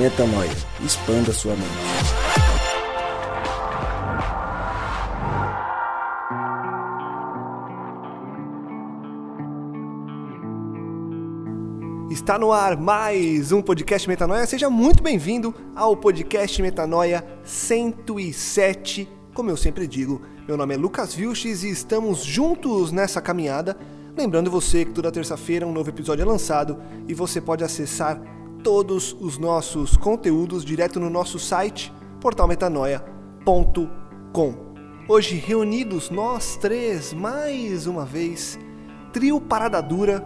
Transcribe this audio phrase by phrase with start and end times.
[0.00, 0.48] Metanoia.
[0.82, 1.68] Expanda sua mente.
[12.10, 14.46] Está no ar mais um podcast Metanoia.
[14.46, 19.06] Seja muito bem-vindo ao podcast Metanoia 107.
[19.34, 23.76] Como eu sempre digo, meu nome é Lucas Vilches e estamos juntos nessa caminhada.
[24.16, 29.16] Lembrando você que toda terça-feira um novo episódio é lançado e você pode acessar todos
[29.20, 34.54] os nossos conteúdos direto no nosso site portalmetanoia.com.
[35.08, 38.58] Hoje reunidos nós três mais uma vez,
[39.12, 40.22] trio Parada Dura,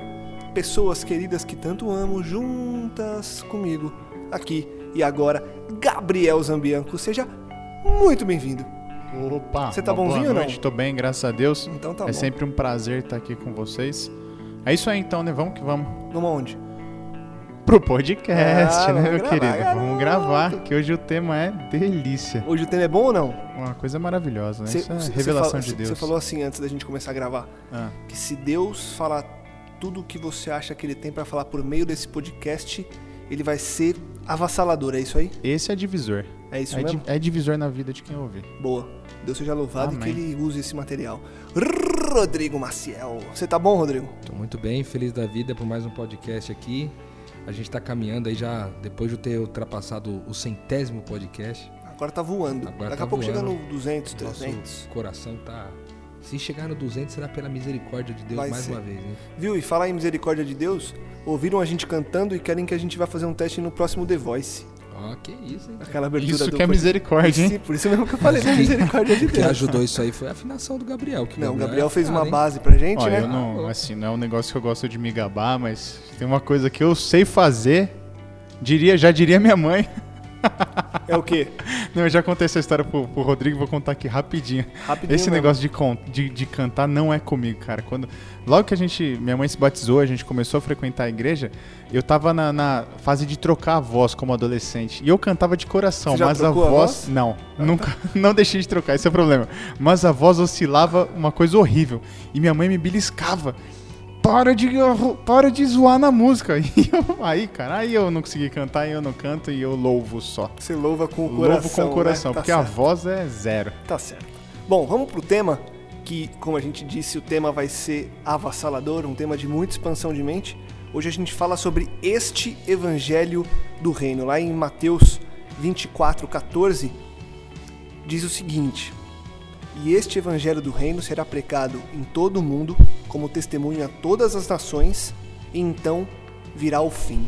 [0.53, 3.93] pessoas queridas que tanto amo juntas comigo
[4.31, 5.43] aqui e agora,
[5.81, 7.27] Gabriel Zambianco, seja
[7.85, 8.65] muito bem-vindo.
[9.33, 9.71] Opa!
[9.71, 10.43] Você tá bonzinho boa ou não?
[10.43, 11.71] noite, Tô bem, graças a Deus.
[11.73, 12.13] Então tá é bom.
[12.13, 14.11] sempre um prazer estar aqui com vocês.
[14.67, 15.33] É isso aí então, né?
[15.33, 15.87] Vamos que vamos.
[16.13, 16.59] Vamos aonde?
[17.67, 19.59] Pro podcast, Ah, né, meu gravar, querido?
[19.59, 19.79] garoto.
[19.81, 22.45] Vamos gravar, que hoje o tema é delícia.
[22.47, 23.31] Hoje o tema é bom ou não?
[23.57, 24.69] Uma coisa maravilhosa, né?
[24.71, 25.89] Cê- isso é cê- cê revelação fala- de cê- Deus.
[25.89, 29.25] Você falou assim antes da gente começar a gravar, Ah, que se Deus falar
[29.81, 32.87] tudo o que você acha que ele tem pra falar por meio desse podcast,
[33.31, 35.31] ele vai ser avassalador, é isso aí?
[35.43, 36.25] esse é divisor.
[36.53, 37.01] É isso É, mesmo?
[37.01, 38.45] di- é divisor na vida de quem ouvir.
[38.61, 38.87] Boa.
[39.25, 40.23] Deus seja louvado e que Amém.
[40.33, 41.19] ele use esse material.
[42.13, 43.19] Rodrigo Maciel.
[43.35, 44.07] Você tá bom, Rodrigo?
[44.25, 46.91] Tô muito bem, feliz da vida por mais um podcast aqui.
[47.47, 51.71] A gente tá caminhando aí já, depois de eu ter ultrapassado o centésimo podcast.
[51.85, 52.67] Agora tá voando.
[52.69, 53.61] Agora Daqui tá a pouco chega voando.
[53.63, 54.89] no 200, Nosso 300.
[54.93, 55.69] coração tá...
[56.23, 58.73] Se chegar no 200 será pela misericórdia de Deus Vai mais ser.
[58.73, 59.15] uma vez, né?
[59.37, 59.57] Viu?
[59.59, 60.95] E falar em misericórdia de Deus,
[61.27, 64.07] ouviram a gente cantando e querem que a gente vá fazer um teste no próximo
[64.07, 64.65] The Voice.
[64.97, 65.77] Ó, que isso, hein?
[65.81, 67.49] Aquela abertura Isso do que é misericórdia, hein?
[67.51, 69.47] Sim, por isso mesmo que eu falei da misericórdia de O que Deus.
[69.49, 71.27] ajudou isso aí foi a afinação do Gabriel.
[71.27, 72.31] Que Não, o é Gabriel fez uma afinado, hein?
[72.43, 73.21] base pra gente, Ó, né?
[73.21, 76.27] eu não, assim, não é um negócio que eu gosto de me gabar, mas tem
[76.27, 77.91] uma coisa que eu sei fazer,
[78.63, 79.89] diria, já diria minha mãe.
[81.09, 81.49] É o quê?
[81.95, 84.65] Não, eu já contei essa história pro, pro Rodrigo, vou contar aqui rapidinho.
[84.87, 85.35] Rapidinho Esse mesmo.
[85.43, 87.83] negócio de, con- de, de cantar não é comigo, cara.
[87.83, 88.09] Quando,
[88.47, 91.53] logo que a gente, minha mãe se batizou, a gente começou a frequentar a igreja,
[91.93, 95.03] eu tava na, na fase de trocar a voz como adolescente.
[95.05, 97.09] E eu cantava de coração, mas a trocou a voz, voz?
[97.09, 99.49] não, nunca, não deixei de trocar, esse é o problema.
[99.79, 102.01] Mas a voz oscilava uma coisa horrível.
[102.35, 103.55] E minha mãe me beliscava.
[104.25, 104.71] Para de,
[105.27, 106.55] para de zoar na música.
[106.75, 109.77] E eu- aí, cara, aí eu não consegui cantar e eu não canto e eu
[109.77, 110.51] louvo só.
[110.59, 111.53] Você louva com o coração.
[111.53, 112.35] Louvo com o coração, né?
[112.37, 112.73] Tá porque a certo.
[112.73, 113.71] voz é zero.
[113.87, 114.25] Tá certo.
[114.67, 115.61] Bom, vamos pro tema,
[116.07, 120.15] que, como a gente disse, o tema vai ser avassalador, um tema de muita expansão
[120.15, 120.57] de mente.
[120.95, 123.45] Hoje a gente fala sobre este evangelho
[123.83, 124.25] do reino.
[124.25, 125.21] Lá em Mateus
[125.61, 126.91] 24, 14,
[128.07, 128.91] diz o seguinte:
[129.83, 132.77] E este evangelho do reino será pregado em todo o mundo,
[133.09, 135.13] como testemunho a todas as nações,
[135.53, 136.07] e então
[136.55, 137.27] virá o fim.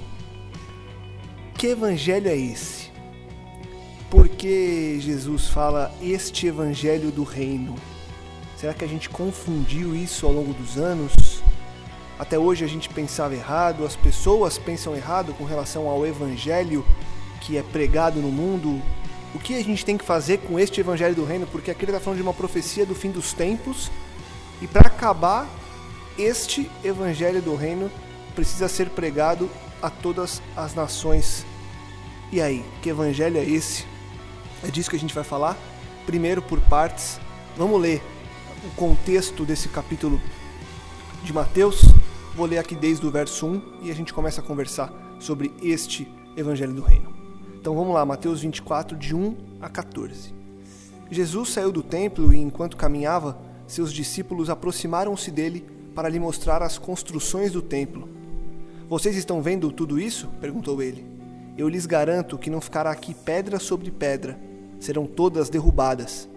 [1.54, 2.90] Que evangelho é esse?
[4.10, 7.74] Por que Jesus fala este evangelho do reino?
[8.56, 11.12] Será que a gente confundiu isso ao longo dos anos?
[12.18, 16.84] Até hoje a gente pensava errado, as pessoas pensam errado com relação ao evangelho
[17.42, 18.80] que é pregado no mundo.
[19.36, 21.46] O que a gente tem que fazer com este evangelho do reino?
[21.46, 23.90] Porque aqui ele está falando de uma profecia do fim dos tempos
[24.62, 25.46] e para acabar,
[26.16, 27.90] este evangelho do reino
[28.34, 29.50] precisa ser pregado
[29.82, 31.44] a todas as nações.
[32.32, 33.84] E aí, que evangelho é esse?
[34.66, 35.54] É disso que a gente vai falar.
[36.06, 37.20] Primeiro por partes.
[37.58, 38.02] Vamos ler
[38.64, 40.18] o contexto desse capítulo
[41.22, 41.82] de Mateus.
[42.34, 46.10] Vou ler aqui desde o verso 1 e a gente começa a conversar sobre este
[46.34, 47.25] evangelho do reino.
[47.66, 50.32] Então vamos lá, Mateus 24, de 1 a 14.
[51.10, 56.78] Jesus saiu do templo e, enquanto caminhava, seus discípulos aproximaram-se dele para lhe mostrar as
[56.78, 58.08] construções do templo.
[58.88, 60.28] Vocês estão vendo tudo isso?
[60.40, 61.04] perguntou ele.
[61.58, 64.38] Eu lhes garanto que não ficará aqui pedra sobre pedra,
[64.78, 66.28] serão todas derrubadas.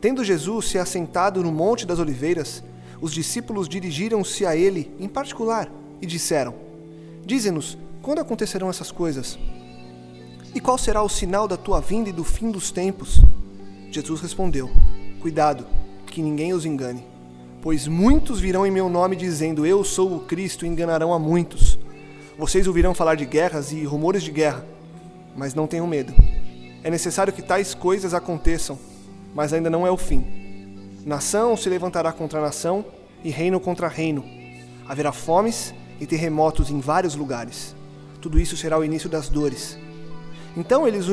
[0.00, 2.60] Tendo Jesus se assentado no Monte das Oliveiras,
[3.00, 5.70] os discípulos dirigiram-se a ele em particular
[6.02, 6.56] e disseram:
[7.24, 9.38] Dize-nos, quando acontecerão essas coisas?
[10.52, 13.20] E qual será o sinal da tua vinda e do fim dos tempos?
[13.90, 14.68] Jesus respondeu:
[15.20, 15.66] Cuidado,
[16.06, 17.04] que ninguém os engane.
[17.62, 21.78] Pois muitos virão em meu nome dizendo: Eu sou o Cristo, e enganarão a muitos.
[22.36, 24.64] Vocês ouvirão falar de guerras e rumores de guerra,
[25.36, 26.12] mas não tenham medo.
[26.82, 28.78] É necessário que tais coisas aconteçam,
[29.34, 30.24] mas ainda não é o fim.
[31.04, 32.84] Nação se levantará contra nação
[33.22, 34.24] e reino contra reino.
[34.88, 37.76] Haverá fomes e terremotos em vários lugares.
[38.20, 39.78] Tudo isso será o início das dores.
[40.56, 41.06] Então eles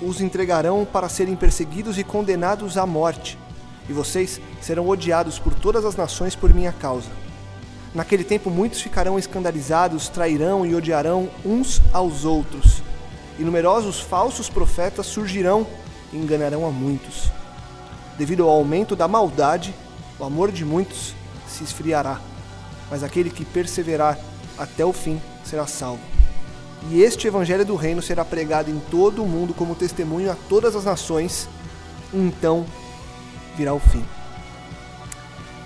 [0.00, 3.38] os entregarão para serem perseguidos e condenados à morte,
[3.88, 7.08] e vocês serão odiados por todas as nações por minha causa.
[7.94, 12.82] Naquele tempo muitos ficarão escandalizados, trairão e odiarão uns aos outros.
[13.38, 15.66] e numerosos falsos profetas surgirão
[16.10, 17.30] e enganarão a muitos.
[18.16, 19.74] Devido ao aumento da maldade,
[20.18, 21.14] o amor de muitos
[21.46, 22.18] se esfriará,
[22.90, 24.18] mas aquele que perseverar
[24.56, 26.15] até o fim será salvo.
[26.88, 30.76] E este evangelho do reino será pregado em todo o mundo como testemunho a todas
[30.76, 31.48] as nações,
[32.14, 32.64] então
[33.56, 34.04] virá o fim.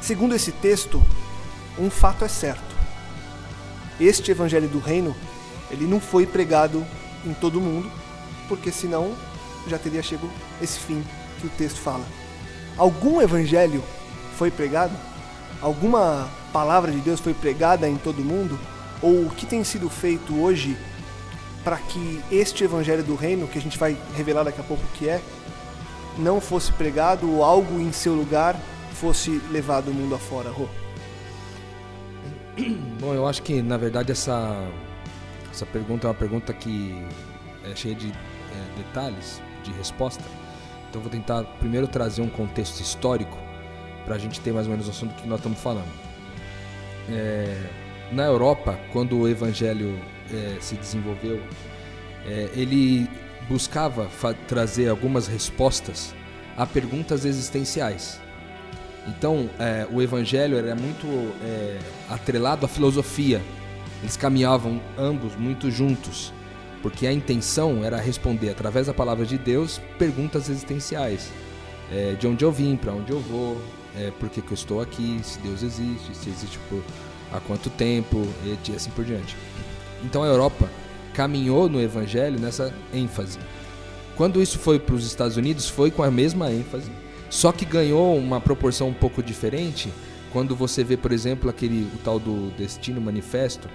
[0.00, 1.02] Segundo esse texto,
[1.78, 2.74] um fato é certo.
[4.00, 5.14] Este evangelho do reino,
[5.70, 6.86] ele não foi pregado
[7.26, 7.90] em todo o mundo,
[8.48, 9.14] porque senão
[9.66, 10.30] já teria chegado
[10.60, 11.04] esse fim
[11.38, 12.04] que o texto fala.
[12.78, 13.84] Algum evangelho
[14.38, 14.96] foi pregado?
[15.60, 18.58] Alguma palavra de Deus foi pregada em todo o mundo?
[19.02, 20.78] Ou o que tem sido feito hoje
[21.64, 24.98] para que este evangelho do reino, que a gente vai revelar daqui a pouco o
[24.98, 25.20] que é,
[26.18, 28.56] não fosse pregado ou algo em seu lugar
[28.92, 30.68] fosse levado o mundo afora, Rô?
[33.00, 34.68] Bom, eu acho que na verdade essa,
[35.50, 37.02] essa pergunta é uma pergunta que
[37.64, 40.24] é cheia de é, detalhes, de resposta.
[40.88, 43.38] Então vou tentar primeiro trazer um contexto histórico
[44.04, 45.88] para a gente ter mais ou menos noção do que nós estamos falando.
[47.08, 47.56] É,
[48.12, 49.98] na Europa, quando o Evangelho
[50.32, 51.40] é, se desenvolveu,
[52.26, 53.08] é, ele
[53.48, 54.08] buscava
[54.46, 56.14] trazer algumas respostas
[56.56, 58.20] a perguntas existenciais.
[59.08, 61.06] Então, é, o Evangelho era muito
[61.42, 61.78] é,
[62.08, 63.40] atrelado à filosofia.
[64.02, 66.32] Eles caminhavam ambos muito juntos,
[66.82, 71.30] porque a intenção era responder através da palavra de Deus perguntas existenciais:
[71.90, 73.60] é, de onde eu vim, para onde eu vou,
[73.96, 76.82] é, por que, que eu estou aqui, se Deus existe, se existe por
[77.32, 79.36] há quanto tempo, e assim por diante.
[80.04, 80.68] Então a Europa
[81.12, 83.38] caminhou no Evangelho nessa ênfase.
[84.16, 86.90] Quando isso foi para os Estados Unidos, foi com a mesma ênfase,
[87.28, 89.90] só que ganhou uma proporção um pouco diferente
[90.32, 93.68] quando você vê, por exemplo, aquele o tal do Destino Manifesto,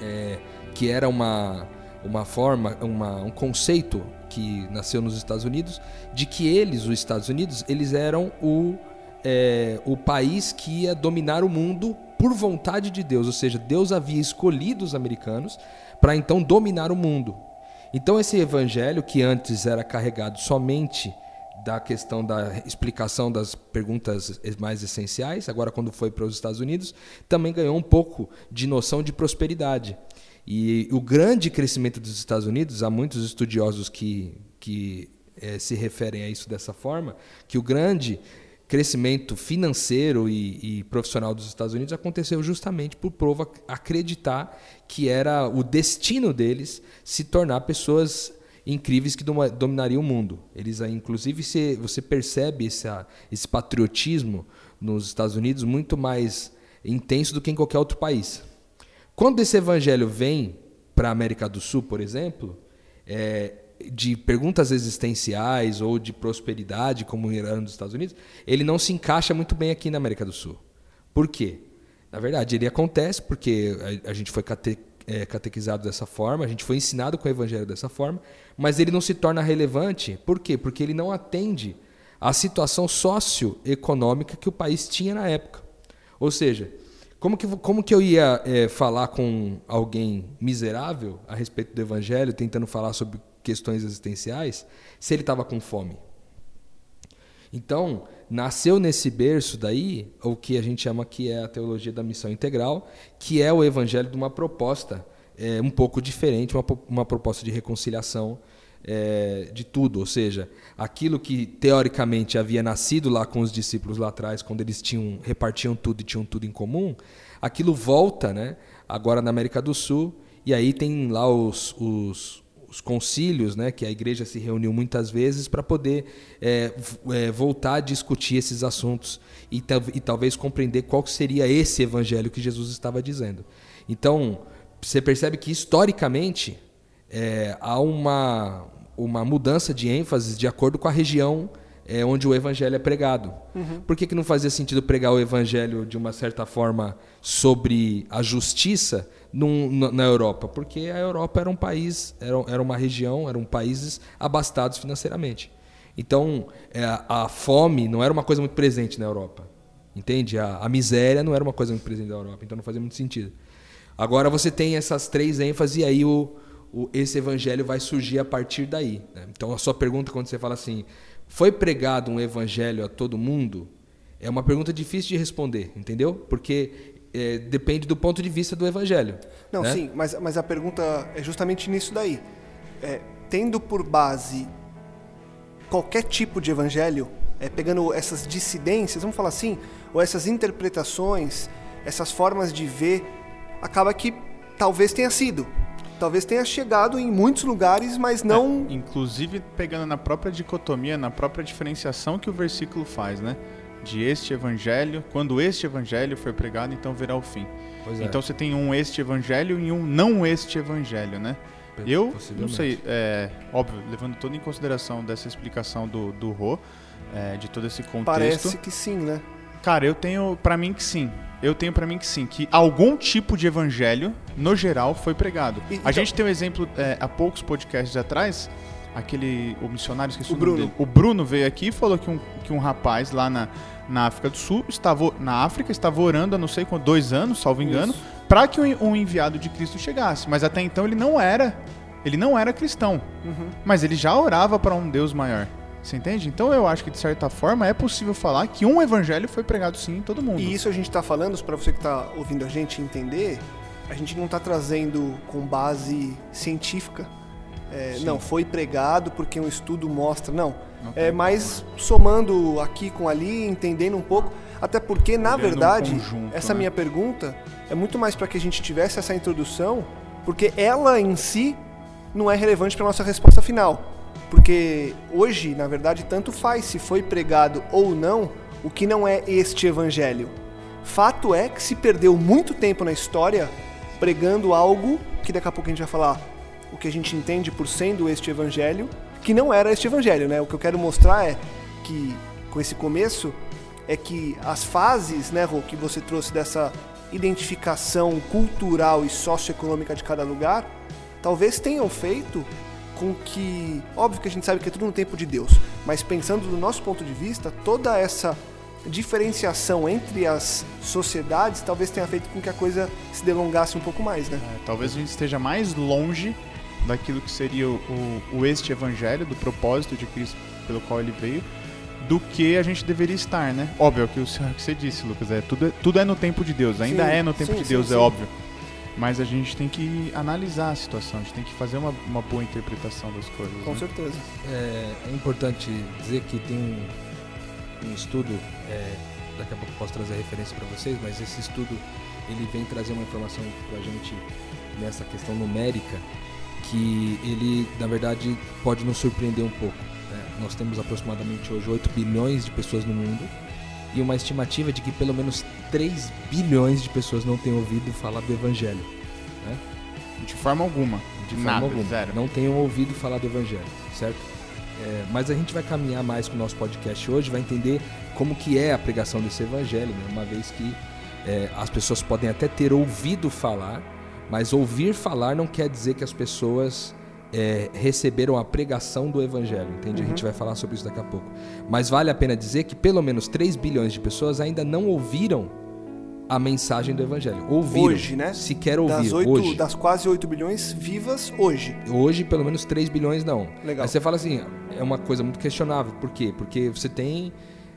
[0.00, 0.38] é,
[0.74, 1.66] que era uma,
[2.04, 5.80] uma forma, uma, um conceito que nasceu nos Estados Unidos,
[6.12, 8.76] de que eles, os Estados Unidos, eles eram o,
[9.30, 13.92] é, o país que ia dominar o mundo por vontade de Deus, ou seja, Deus
[13.92, 15.58] havia escolhido os americanos
[16.00, 17.36] para então dominar o mundo.
[17.92, 21.14] Então esse evangelho que antes era carregado somente
[21.62, 26.94] da questão da explicação das perguntas mais essenciais, agora quando foi para os Estados Unidos,
[27.28, 29.94] também ganhou um pouco de noção de prosperidade.
[30.46, 36.22] E o grande crescimento dos Estados Unidos, há muitos estudiosos que, que é, se referem
[36.22, 37.14] a isso dessa forma,
[37.46, 38.18] que o grande
[38.68, 45.48] crescimento financeiro e, e, profissional dos Estados Unidos aconteceu justamente por prova acreditar que era
[45.48, 48.30] o destino deles se tornar pessoas
[48.66, 50.38] incríveis que dominariam o mundo.
[50.54, 54.46] Eles, inclusive, se, você percebe essa, esse patriotismo
[54.78, 56.52] nos Estados Unidos muito mais
[56.84, 58.42] intenso do que em qualquer outro país.
[59.16, 60.58] Quando esse evangelho vem
[60.94, 62.58] para a América do Sul, por exemplo,
[63.06, 63.54] é,
[63.92, 68.14] de perguntas existenciais ou de prosperidade, como era nos Estados Unidos,
[68.46, 70.58] ele não se encaixa muito bem aqui na América do Sul.
[71.14, 71.60] Por quê?
[72.10, 76.48] Na verdade, ele acontece porque a, a gente foi cate, é, catequizado dessa forma, a
[76.48, 78.20] gente foi ensinado com o evangelho dessa forma,
[78.56, 80.18] mas ele não se torna relevante.
[80.26, 80.56] Por quê?
[80.56, 81.76] Porque ele não atende
[82.20, 85.62] à situação socioeconômica que o país tinha na época.
[86.18, 86.70] Ou seja,
[87.20, 92.32] como que, como que eu ia é, falar com alguém miserável a respeito do evangelho,
[92.32, 94.66] tentando falar sobre questões existenciais,
[94.98, 95.96] se ele estava com fome.
[97.52, 102.02] Então, nasceu nesse berço daí o que a gente chama que é a teologia da
[102.02, 105.04] missão integral, que é o evangelho de uma proposta
[105.36, 108.38] é, um pouco diferente, uma, uma proposta de reconciliação
[108.84, 114.08] é, de tudo, ou seja, aquilo que teoricamente havia nascido lá com os discípulos lá
[114.08, 116.94] atrás, quando eles tinham repartiam tudo e tinham tudo em comum,
[117.40, 118.56] aquilo volta, né?
[118.88, 120.14] Agora na América do Sul
[120.44, 125.10] e aí tem lá os, os os concílios, né, que a igreja se reuniu muitas
[125.10, 126.04] vezes para poder
[126.40, 126.72] é,
[127.10, 129.18] é, voltar a discutir esses assuntos
[129.50, 129.62] e,
[129.94, 133.42] e, talvez compreender qual seria esse evangelho que Jesus estava dizendo.
[133.88, 134.42] Então,
[134.82, 136.58] você percebe que historicamente
[137.10, 141.48] é, há uma, uma mudança de ênfase de acordo com a região
[141.88, 143.32] é, onde o evangelho é pregado.
[143.54, 143.80] Uhum.
[143.80, 148.22] Por que, que não fazia sentido pregar o evangelho de uma certa forma sobre a
[148.22, 150.46] justiça num, na Europa?
[150.46, 155.50] Porque a Europa era um país, era, era uma região, eram países abastados financeiramente.
[155.96, 159.48] Então, é, a fome não era uma coisa muito presente na Europa.
[159.96, 160.38] Entende?
[160.38, 162.94] A, a, miséria não era uma coisa muito presente na Europa, então não fazia muito
[162.94, 163.32] sentido.
[163.96, 166.36] Agora você tem essas três ênfases e aí o,
[166.72, 169.02] o, esse evangelho vai surgir a partir daí.
[169.14, 169.26] Né?
[169.30, 170.84] Então a sua pergunta quando você fala assim,
[171.28, 173.68] foi pregado um evangelho a todo mundo?
[174.20, 176.14] É uma pergunta difícil de responder, entendeu?
[176.14, 179.18] Porque é, depende do ponto de vista do evangelho.
[179.52, 179.72] Não, né?
[179.72, 182.20] sim, mas, mas a pergunta é justamente nisso daí.
[182.82, 184.48] é, tendo por base
[185.68, 187.08] qualquer tipo de evangelho,
[187.38, 189.58] é, pegando essas dissidências, vamos falar assim,
[189.92, 191.48] ou essas interpretações,
[191.84, 193.04] essas formas de ver,
[193.60, 194.14] acaba que
[194.56, 195.46] talvez tenha sido.
[195.98, 198.66] Talvez tenha chegado em muitos lugares, mas não.
[198.68, 203.36] É, inclusive pegando na própria dicotomia, na própria diferenciação que o versículo faz, né?
[203.82, 207.46] De este evangelho, quando este evangelho foi pregado, então virá o fim.
[207.84, 208.04] Pois é.
[208.04, 211.36] Então você tem um este evangelho e um não este evangelho, né?
[211.86, 216.58] Eu não sei, é, óbvio, levando toda em consideração dessa explicação do, do Rô,
[217.14, 218.04] é, de todo esse contexto.
[218.04, 219.20] Parece que sim, né?
[219.68, 221.10] Cara, eu tenho pra mim que sim.
[221.42, 225.62] Eu tenho pra mim que sim, que algum tipo de evangelho, no geral, foi pregado.
[225.70, 228.48] E- a então- gente tem um exemplo é, há poucos podcasts atrás,
[228.94, 230.66] aquele o missionário esqueci O o, nome Bruno.
[230.68, 230.72] dele.
[230.78, 233.46] O Bruno veio aqui e falou que um, que um rapaz lá na,
[233.90, 237.38] na África do Sul estava na África estava orando há não sei quanto dois anos,
[237.38, 237.94] salvo engano,
[238.26, 240.30] para que um, um enviado de Cristo chegasse.
[240.30, 241.54] Mas até então ele não era,
[242.06, 243.02] ele não era cristão.
[243.22, 243.48] Uhum.
[243.66, 245.46] Mas ele já orava para um Deus maior.
[245.88, 246.28] Você entende?
[246.28, 249.78] Então eu acho que de certa forma é possível falar que um evangelho foi pregado
[249.78, 250.38] sim em todo mundo.
[250.38, 253.38] E isso a gente está falando, para você que está ouvindo a gente entender,
[253.88, 257.08] a gente não está trazendo com base científica.
[257.72, 260.32] É, não, foi pregado porque um estudo mostra.
[260.32, 260.54] Não.
[260.84, 264.30] Não É tem mais somando aqui com ali, entendendo um pouco.
[264.60, 266.58] Até porque, na Olhando um verdade, conjunto, essa né?
[266.58, 267.34] minha pergunta
[267.70, 269.84] é muito mais para que a gente tivesse essa introdução,
[270.26, 271.56] porque ela em si
[272.14, 273.97] não é relevante para nossa resposta final.
[274.30, 278.30] Porque hoje, na verdade, tanto faz se foi pregado ou não
[278.62, 280.28] o que não é este evangelho.
[280.84, 283.48] Fato é que se perdeu muito tempo na história
[284.00, 286.20] pregando algo que daqui a pouco a gente vai falar
[286.72, 288.88] o que a gente entende por sendo este evangelho,
[289.22, 290.40] que não era este evangelho, né?
[290.40, 291.36] O que eu quero mostrar é
[291.84, 292.14] que
[292.50, 293.32] com esse começo
[293.86, 296.72] é que as fases, né, que você trouxe dessa
[297.10, 300.66] identificação cultural e socioeconômica de cada lugar,
[301.22, 302.44] talvez tenham feito
[302.98, 305.50] com que, óbvio que a gente sabe que é tudo no tempo de Deus,
[305.86, 308.36] mas pensando do nosso ponto de vista, toda essa
[308.86, 314.02] diferenciação entre as sociedades talvez tenha feito com que a coisa se delongasse um pouco
[314.02, 314.38] mais, né?
[314.42, 316.34] É, talvez a gente esteja mais longe
[316.86, 320.36] daquilo que seria o, o- o este evangelho, do propósito de Cristo
[320.66, 321.42] pelo qual ele veio,
[322.08, 323.68] do que a gente deveria estar, né?
[323.78, 324.24] Óbvio, é o que o
[324.54, 327.10] que você disse, Lucas, é tudo, é tudo é no tempo de Deus, ainda Sim,
[327.10, 327.94] é no tempo sim, de Deus, sim.
[327.94, 328.26] é óbvio.
[328.98, 332.20] Mas a gente tem que analisar a situação, a gente tem que fazer uma, uma
[332.20, 333.54] boa interpretação das coisas.
[333.64, 333.78] Com né?
[333.78, 334.18] certeza.
[334.48, 338.32] É, é importante dizer que tem um, um estudo,
[338.68, 338.96] é,
[339.38, 341.78] daqui a pouco eu posso trazer a referência para vocês, mas esse estudo
[342.28, 344.14] ele vem trazer uma informação para a gente
[344.80, 345.96] nessa questão numérica
[346.70, 349.78] que ele, na verdade, pode nos surpreender um pouco.
[350.10, 350.26] né?
[350.40, 353.47] Nós temos aproximadamente hoje 8 bilhões de pessoas no mundo
[353.94, 358.20] e uma estimativa de que pelo menos 3 bilhões de pessoas não têm ouvido falar
[358.20, 358.98] do Evangelho.
[360.26, 360.98] De forma alguma.
[361.28, 361.84] De, forma nada, alguma.
[361.84, 362.12] zero.
[362.14, 363.64] Não tenham ouvido falar do Evangelho,
[363.94, 364.18] certo?
[364.84, 367.80] É, mas a gente vai caminhar mais com o nosso podcast hoje, vai entender
[368.14, 370.06] como que é a pregação desse Evangelho, né?
[370.10, 370.74] uma vez que
[371.26, 373.82] é, as pessoas podem até ter ouvido falar,
[374.30, 376.94] mas ouvir falar não quer dizer que as pessoas
[377.32, 380.02] é, receberam a pregação do Evangelho, entende?
[380.02, 381.26] A gente vai falar sobre isso daqui a pouco.
[381.68, 385.50] Mas vale a pena dizer que pelo menos 3 bilhões de pessoas ainda não ouviram
[386.28, 387.46] a mensagem do Evangelho.
[387.48, 388.34] Ouviram, Hoje, né?
[388.34, 389.54] sequer ouvir, Das, oito, hoje.
[389.54, 391.74] das quase 8 bilhões vivas hoje.
[391.90, 393.48] Hoje, pelo menos 3 bilhões não.
[393.64, 393.84] Legal.
[393.84, 394.42] Aí você fala assim,
[394.76, 395.92] é uma coisa muito questionável.
[396.00, 396.34] Por quê?
[396.36, 397.32] Porque você tem.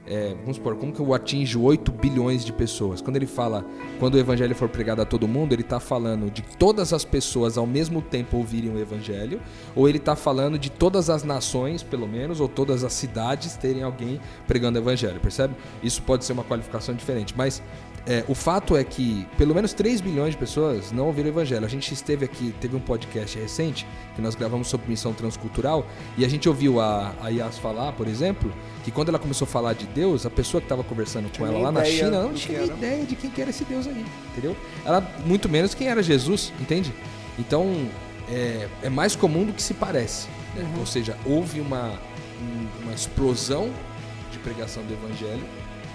[0.05, 3.01] É, vamos supor, como que eu atinjo 8 bilhões de pessoas?
[3.01, 3.63] Quando ele fala,
[3.99, 7.57] quando o evangelho for pregado a todo mundo, ele está falando de todas as pessoas
[7.57, 9.39] ao mesmo tempo ouvirem o evangelho,
[9.75, 13.83] ou ele está falando de todas as nações, pelo menos, ou todas as cidades terem
[13.83, 15.55] alguém pregando o evangelho, percebe?
[15.83, 17.61] Isso pode ser uma qualificação diferente, mas
[18.07, 21.65] é, o fato é que pelo menos 3 bilhões de pessoas não ouviram o evangelho.
[21.65, 25.85] A gente esteve aqui, teve um podcast recente que nós gravamos sobre missão transcultural
[26.17, 28.51] e a gente ouviu a, a Yas falar, por exemplo,
[28.83, 31.59] que quando ela começou a falar de Deus, a pessoa que estava conversando com ela
[31.59, 34.57] lá na China não tinha ideia de quem que era esse Deus aí, entendeu?
[34.83, 36.91] Ela, muito menos quem era Jesus, entende?
[37.37, 37.87] Então,
[38.29, 40.27] é, é mais comum do que se parece.
[40.55, 40.63] né?
[40.63, 40.79] Uhum.
[40.79, 41.99] Ou seja, houve uma,
[42.41, 43.69] um- uma explosão
[44.31, 45.43] de pregação do evangelho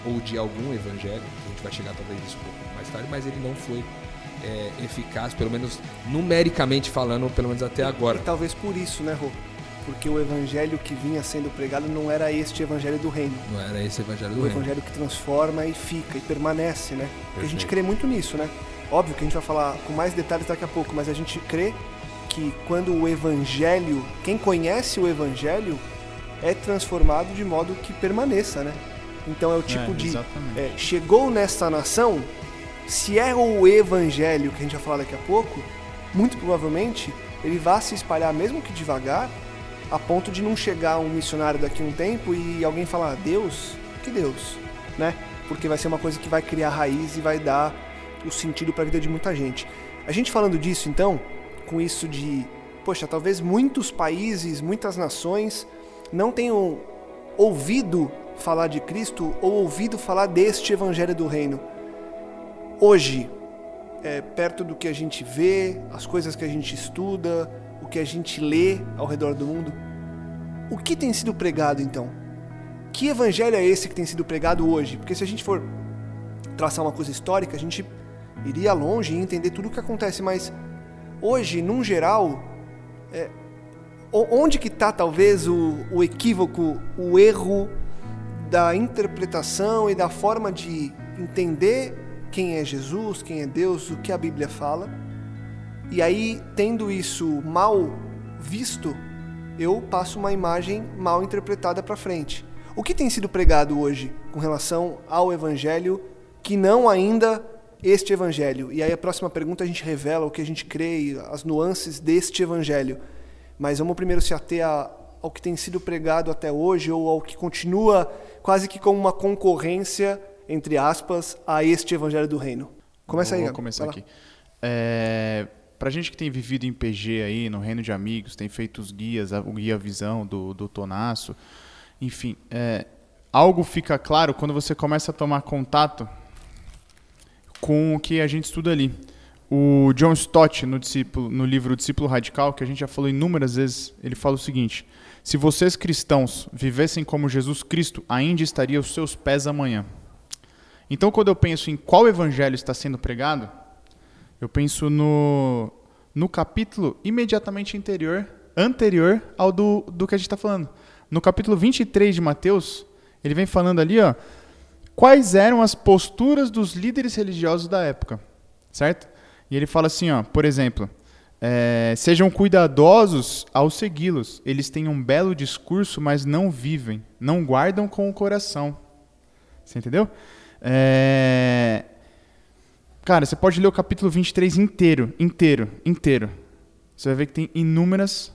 [0.04, 1.22] ou de algum evangelho,
[1.66, 3.84] vai chegar talvez nisso um pouco mais tarde, mas ele não foi
[4.44, 8.18] é, eficaz, pelo menos numericamente falando, pelo menos até agora.
[8.18, 9.28] E talvez por isso, né, Rô?
[9.84, 13.34] Porque o evangelho que vinha sendo pregado não era este evangelho do reino.
[13.52, 14.58] Não era esse evangelho do O reino.
[14.58, 17.08] evangelho que transforma e fica e permanece, né?
[17.32, 18.48] Porque a gente crê muito nisso, né?
[18.90, 21.38] Óbvio que a gente vai falar com mais detalhes daqui a pouco, mas a gente
[21.40, 21.72] crê
[22.28, 25.78] que quando o evangelho, quem conhece o evangelho,
[26.42, 28.72] é transformado de modo que permaneça, né?
[29.26, 32.22] Então é o tipo É, de é, chegou nesta nação,
[32.86, 35.60] se é o evangelho que a gente vai falar daqui a pouco,
[36.14, 39.28] muito provavelmente ele vá se espalhar, mesmo que devagar,
[39.90, 43.72] a ponto de não chegar um missionário daqui a um tempo e alguém falar, Deus?
[44.02, 44.56] Que Deus?
[44.98, 45.14] Né?
[45.48, 47.74] Porque vai ser uma coisa que vai criar raiz e vai dar
[48.24, 49.66] o sentido para a vida de muita gente.
[50.06, 51.20] A gente falando disso, então,
[51.66, 52.44] com isso de,
[52.84, 55.66] poxa, talvez muitos países, muitas nações
[56.12, 56.78] não tenham
[57.36, 61.60] ouvido falar de Cristo ou ouvido falar deste Evangelho do Reino.
[62.80, 63.30] Hoje,
[64.02, 67.50] é, perto do que a gente vê, as coisas que a gente estuda,
[67.82, 69.72] o que a gente lê ao redor do mundo,
[70.70, 72.10] o que tem sido pregado então?
[72.92, 74.96] Que evangelho é esse que tem sido pregado hoje?
[74.96, 75.62] Porque se a gente for
[76.56, 77.84] traçar uma coisa histórica, a gente
[78.44, 80.52] iria longe e entender tudo o que acontece, mas
[81.20, 82.42] hoje, num geral,
[83.12, 83.28] é,
[84.12, 87.68] onde que está talvez o, o equívoco, o erro
[88.50, 91.94] da interpretação e da forma de entender
[92.30, 94.88] quem é Jesus, quem é Deus, o que a Bíblia fala.
[95.90, 97.90] E aí, tendo isso mal
[98.38, 98.94] visto,
[99.58, 102.44] eu passo uma imagem mal interpretada para frente.
[102.74, 106.00] O que tem sido pregado hoje com relação ao evangelho
[106.42, 107.42] que não ainda
[107.82, 108.70] este evangelho?
[108.70, 111.98] E aí a próxima pergunta a gente revela o que a gente crê, as nuances
[111.98, 112.98] deste evangelho.
[113.58, 114.90] Mas vamos primeiro se ater a,
[115.22, 118.12] ao que tem sido pregado até hoje ou ao que continua
[118.46, 122.70] quase que como uma concorrência, entre aspas, a este evangelho do reino.
[123.04, 124.04] Começa Vou aí, Vou começar aqui.
[124.62, 128.80] É, pra gente que tem vivido em PG aí, no Reino de Amigos, tem feito
[128.80, 131.34] os guias, a- o guia Visão do, do Tonasso,
[132.00, 132.86] enfim, é,
[133.32, 136.08] algo fica claro quando você começa a tomar contato
[137.60, 138.94] com o que a gente estuda ali.
[139.50, 143.56] O John Stott, no, discípulo, no livro Discípulo Radical, que a gente já falou inúmeras
[143.56, 144.86] vezes, ele fala o seguinte:
[145.26, 149.84] Se vocês cristãos vivessem como Jesus Cristo, ainda estaria aos seus pés amanhã.
[150.88, 153.50] Então, quando eu penso em qual evangelho está sendo pregado,
[154.40, 155.72] eu penso no,
[156.14, 160.68] no capítulo imediatamente anterior, anterior ao do, do que a gente está falando.
[161.10, 162.86] No capítulo 23 de Mateus,
[163.24, 164.14] ele vem falando ali, ó,
[164.94, 168.20] quais eram as posturas dos líderes religiosos da época,
[168.70, 169.08] certo?
[169.50, 170.88] E ele fala assim, ó, por exemplo,
[171.40, 174.42] é, sejam cuidadosos ao segui-los.
[174.44, 178.76] Eles têm um belo discurso, mas não vivem, não guardam com o coração.
[179.64, 180.08] Você entendeu?
[180.60, 181.84] É,
[183.06, 186.28] Cara, você pode ler o capítulo 23 inteiro, inteiro, inteiro.
[186.96, 188.32] Você vai ver que tem inúmeras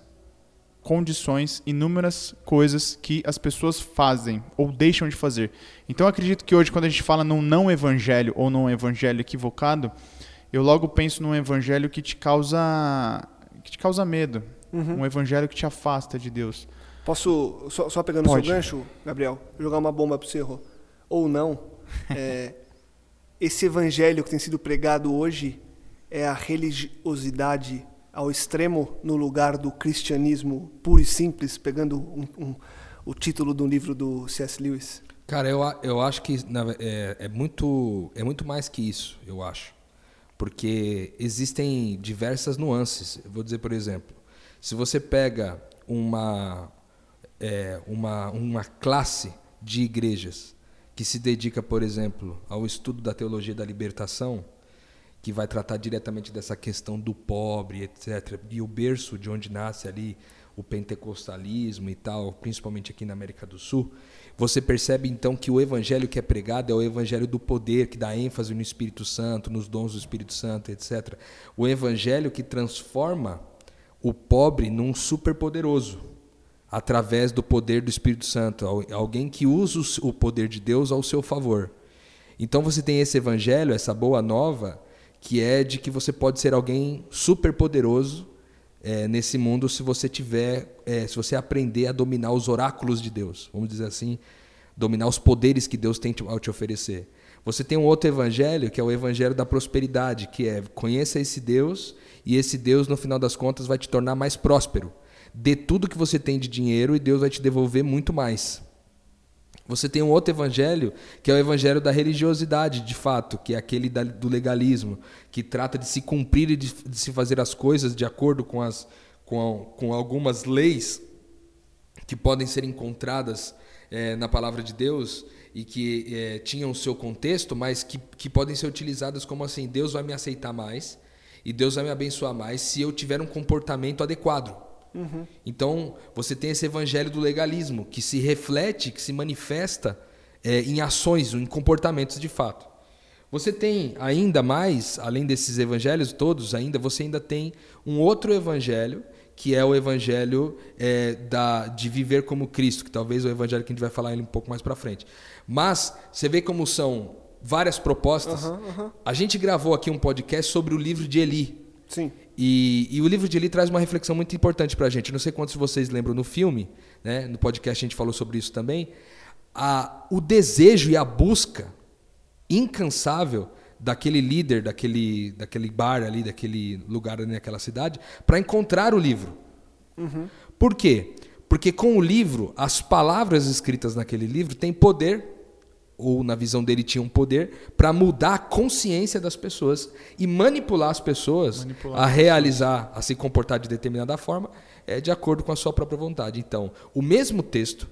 [0.82, 5.52] condições, inúmeras coisas que as pessoas fazem ou deixam de fazer.
[5.90, 9.92] Então acredito que hoje, quando a gente fala num não evangelho ou num evangelho equivocado,
[10.52, 13.28] eu logo penso num evangelho que te causa
[13.64, 14.42] que te causa medo,
[14.74, 16.68] um evangelho que te afasta de Deus.
[17.06, 18.46] Posso, só, só pegando o Pode.
[18.46, 20.62] seu gancho, Gabriel, jogar uma bomba pro Cerro?
[21.10, 21.60] Ou não?
[22.16, 22.54] É,
[23.40, 25.62] esse evangelho que tem sido pregado hoje
[26.10, 32.56] é a religiosidade ao extremo no lugar do cristianismo puro e simples, pegando um- um-
[33.06, 34.62] o título do livro do C.S.
[34.62, 35.02] Lewis.
[35.28, 39.42] Cara, eu, eu acho que na é, é muito, é muito mais que isso, eu
[39.42, 39.74] acho.
[40.42, 43.22] Porque existem diversas nuances.
[43.24, 44.16] Eu vou dizer, por exemplo,
[44.60, 46.72] se você pega uma,
[47.40, 50.56] é, uma, uma classe de igrejas
[50.96, 54.44] que se dedica, por exemplo, ao estudo da teologia da libertação,
[55.22, 58.40] que vai tratar diretamente dessa questão do pobre, etc.
[58.50, 60.18] E o berço de onde nasce ali
[60.56, 63.92] o pentecostalismo e tal, principalmente aqui na América do Sul,
[64.38, 67.98] você percebe então que o evangelho que é pregado é o evangelho do poder, que
[67.98, 71.16] dá ênfase no Espírito Santo, nos dons do Espírito Santo, etc.
[71.56, 73.42] O evangelho que transforma
[74.02, 76.00] o pobre num superpoderoso
[76.70, 81.04] através do poder do Espírito Santo, al- alguém que usa o poder de Deus ao
[81.04, 81.70] seu favor.
[82.40, 84.82] Então você tem esse evangelho, essa boa nova,
[85.20, 87.54] que é de que você pode ser alguém super
[88.84, 93.10] eh, nesse mundo se você tiver, eh, se você aprender a dominar os oráculos de
[93.10, 94.18] Deus, vamos dizer assim,
[94.76, 97.08] dominar os poderes que Deus tem te- ao te oferecer.
[97.44, 101.40] Você tem um outro evangelho que é o evangelho da prosperidade, que é conheça esse
[101.42, 104.92] Deus e esse Deus no final das contas vai te tornar mais próspero.
[105.34, 108.62] Dê tudo que você tem de dinheiro e Deus vai te devolver muito mais.
[109.72, 113.58] Você tem um outro evangelho, que é o evangelho da religiosidade, de fato, que é
[113.58, 115.00] aquele da- do legalismo,
[115.32, 118.62] que trata de se cumprir e de, de se fazer as coisas de acordo com,
[118.62, 118.86] as,
[119.26, 121.02] com, com algumas leis
[122.06, 123.56] que podem ser encontradas
[123.90, 128.30] eh, na palavra de Deus e que eh, tinham o seu contexto, mas que, que
[128.30, 131.00] podem ser utilizadas como assim: Deus vai me aceitar mais
[131.46, 134.71] e Deus vai me abençoar mais se eu tiver um comportamento adequado.
[135.46, 140.00] Então, você tem esse evangelho do legalismo, que se reflete, que se manifesta
[140.44, 142.70] eh, em ações, em comportamentos de fato.
[143.32, 147.54] Você tem ainda mais, além desses evangelhos todos, ainda você ainda tem
[147.86, 149.04] um outro evangelho
[149.42, 153.64] que é o evangelho é, da, de viver como Cristo, que talvez é o evangelho
[153.64, 155.04] que a gente vai falar ele um pouco mais para frente.
[155.48, 158.46] Mas você vê como são várias propostas.
[158.46, 158.94] Aham, aham.
[159.04, 161.66] A gente gravou aqui um podcast sobre o livro de Eli.
[161.88, 162.12] Sim.
[162.38, 165.12] E, e o livro de Eli traz uma reflexão muito importante para a gente.
[165.12, 166.70] Não sei quantos de vocês lembram no filme,
[167.04, 167.28] né?
[167.28, 168.90] no podcast a gente falou sobre isso também.
[169.54, 171.74] A, o desejo e a busca
[172.50, 178.98] incansável daquele líder, daquele, daquele bar ali, daquele lugar ali naquela cidade, para encontrar o
[178.98, 179.38] livro.
[180.58, 181.16] Por quê?
[181.50, 185.41] Porque com o livro, as palavras escritas naquele livro têm poder,
[186.02, 191.00] ou na visão dele tinham poder, para mudar a consciência das pessoas e manipular as
[191.00, 194.50] pessoas Manipular a realizar, a se comportar de determinada forma,
[194.88, 196.40] é, de acordo com a sua própria vontade.
[196.40, 197.88] Então, o mesmo texto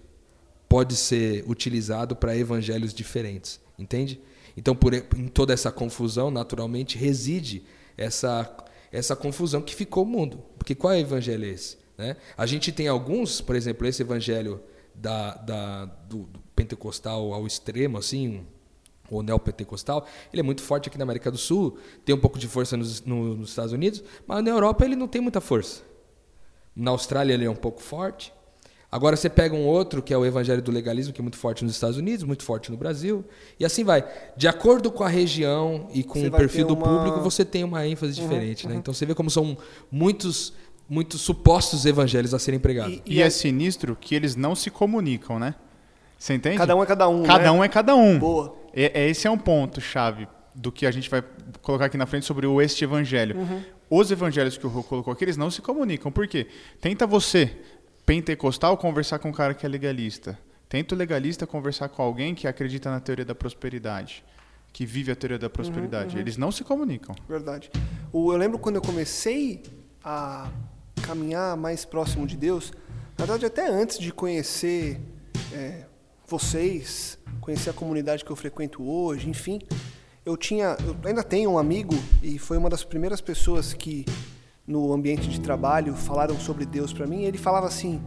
[0.67, 4.19] pode ser utilizado para evangelhos diferentes, entende?
[4.57, 7.63] Então, por, em toda essa confusão, naturalmente, reside
[7.97, 8.49] essa,
[8.91, 10.43] essa confusão que ficou o mundo.
[10.57, 11.77] Porque qual evangelho é esse?
[11.97, 12.15] né?
[12.37, 14.61] A gente tem alguns, por exemplo, esse evangelho
[14.95, 18.41] da, da- do, do pentecostal ao extremo, assim,
[19.09, 22.47] o neopentecostal, ele é muito forte aqui na América do Sul, tem um pouco de
[22.47, 25.81] força nos, no- nos Estados Unidos, mas na Europa ele não tem muita força.
[26.75, 28.31] Na Austrália ele é um pouco forte.
[28.91, 31.63] Agora você pega um outro, que é o evangelho do legalismo, que é muito forte
[31.63, 33.23] nos Estados Unidos, muito forte no Brasil,
[33.59, 34.03] e assim vai.
[34.35, 37.45] De acordo com a região e com Você o perfil do uma- Uhum, público, você
[37.45, 38.67] tem uma ênfase diferente.
[38.67, 38.75] Né?
[38.75, 39.57] Então você vê como são
[39.91, 40.53] muitos,
[40.89, 42.99] muitos supostos evangelhos a serem pregados.
[43.05, 45.53] E, E é sinistro que eles não se comunicam, né?
[46.19, 46.57] Você entende?
[46.57, 47.23] cada um é cada um.
[47.23, 47.51] Cada né?
[47.51, 48.19] um é cada um.
[48.19, 48.55] Boa.
[48.73, 51.23] É, é- esse é um ponto chave do que a gente vai
[51.61, 53.37] colocar aqui na frente sobre o este evangelho.
[53.37, 53.63] Uhum.
[53.89, 56.11] Os evangelhos que o Rô colocou aqui, eles não se comunicam.
[56.11, 56.47] Por quê?
[56.81, 57.57] Tenta você,
[58.05, 60.37] pentecostal, conversar com um cara que é legalista.
[60.67, 64.23] Tenta o legalista conversar com alguém que acredita na teoria da prosperidade,
[64.71, 66.15] que vive a teoria da prosperidade.
[66.15, 67.15] Uhum, Eles não se comunicam.
[67.27, 67.71] Verdade.
[68.11, 69.63] O, eu lembro quando eu comecei
[70.03, 70.49] a
[71.01, 72.71] caminhar mais próximo de Deus,
[73.17, 74.99] na verdade até antes de conhecer
[75.51, 75.85] é,
[76.29, 79.59] vocês, conhecer a comunidade que eu frequento hoje, enfim,
[80.23, 84.05] eu tinha, eu ainda tenho um amigo e foi uma das primeiras pessoas que
[84.67, 87.23] no ambiente de trabalho falaram sobre Deus para mim.
[87.23, 87.99] Ele falava assim: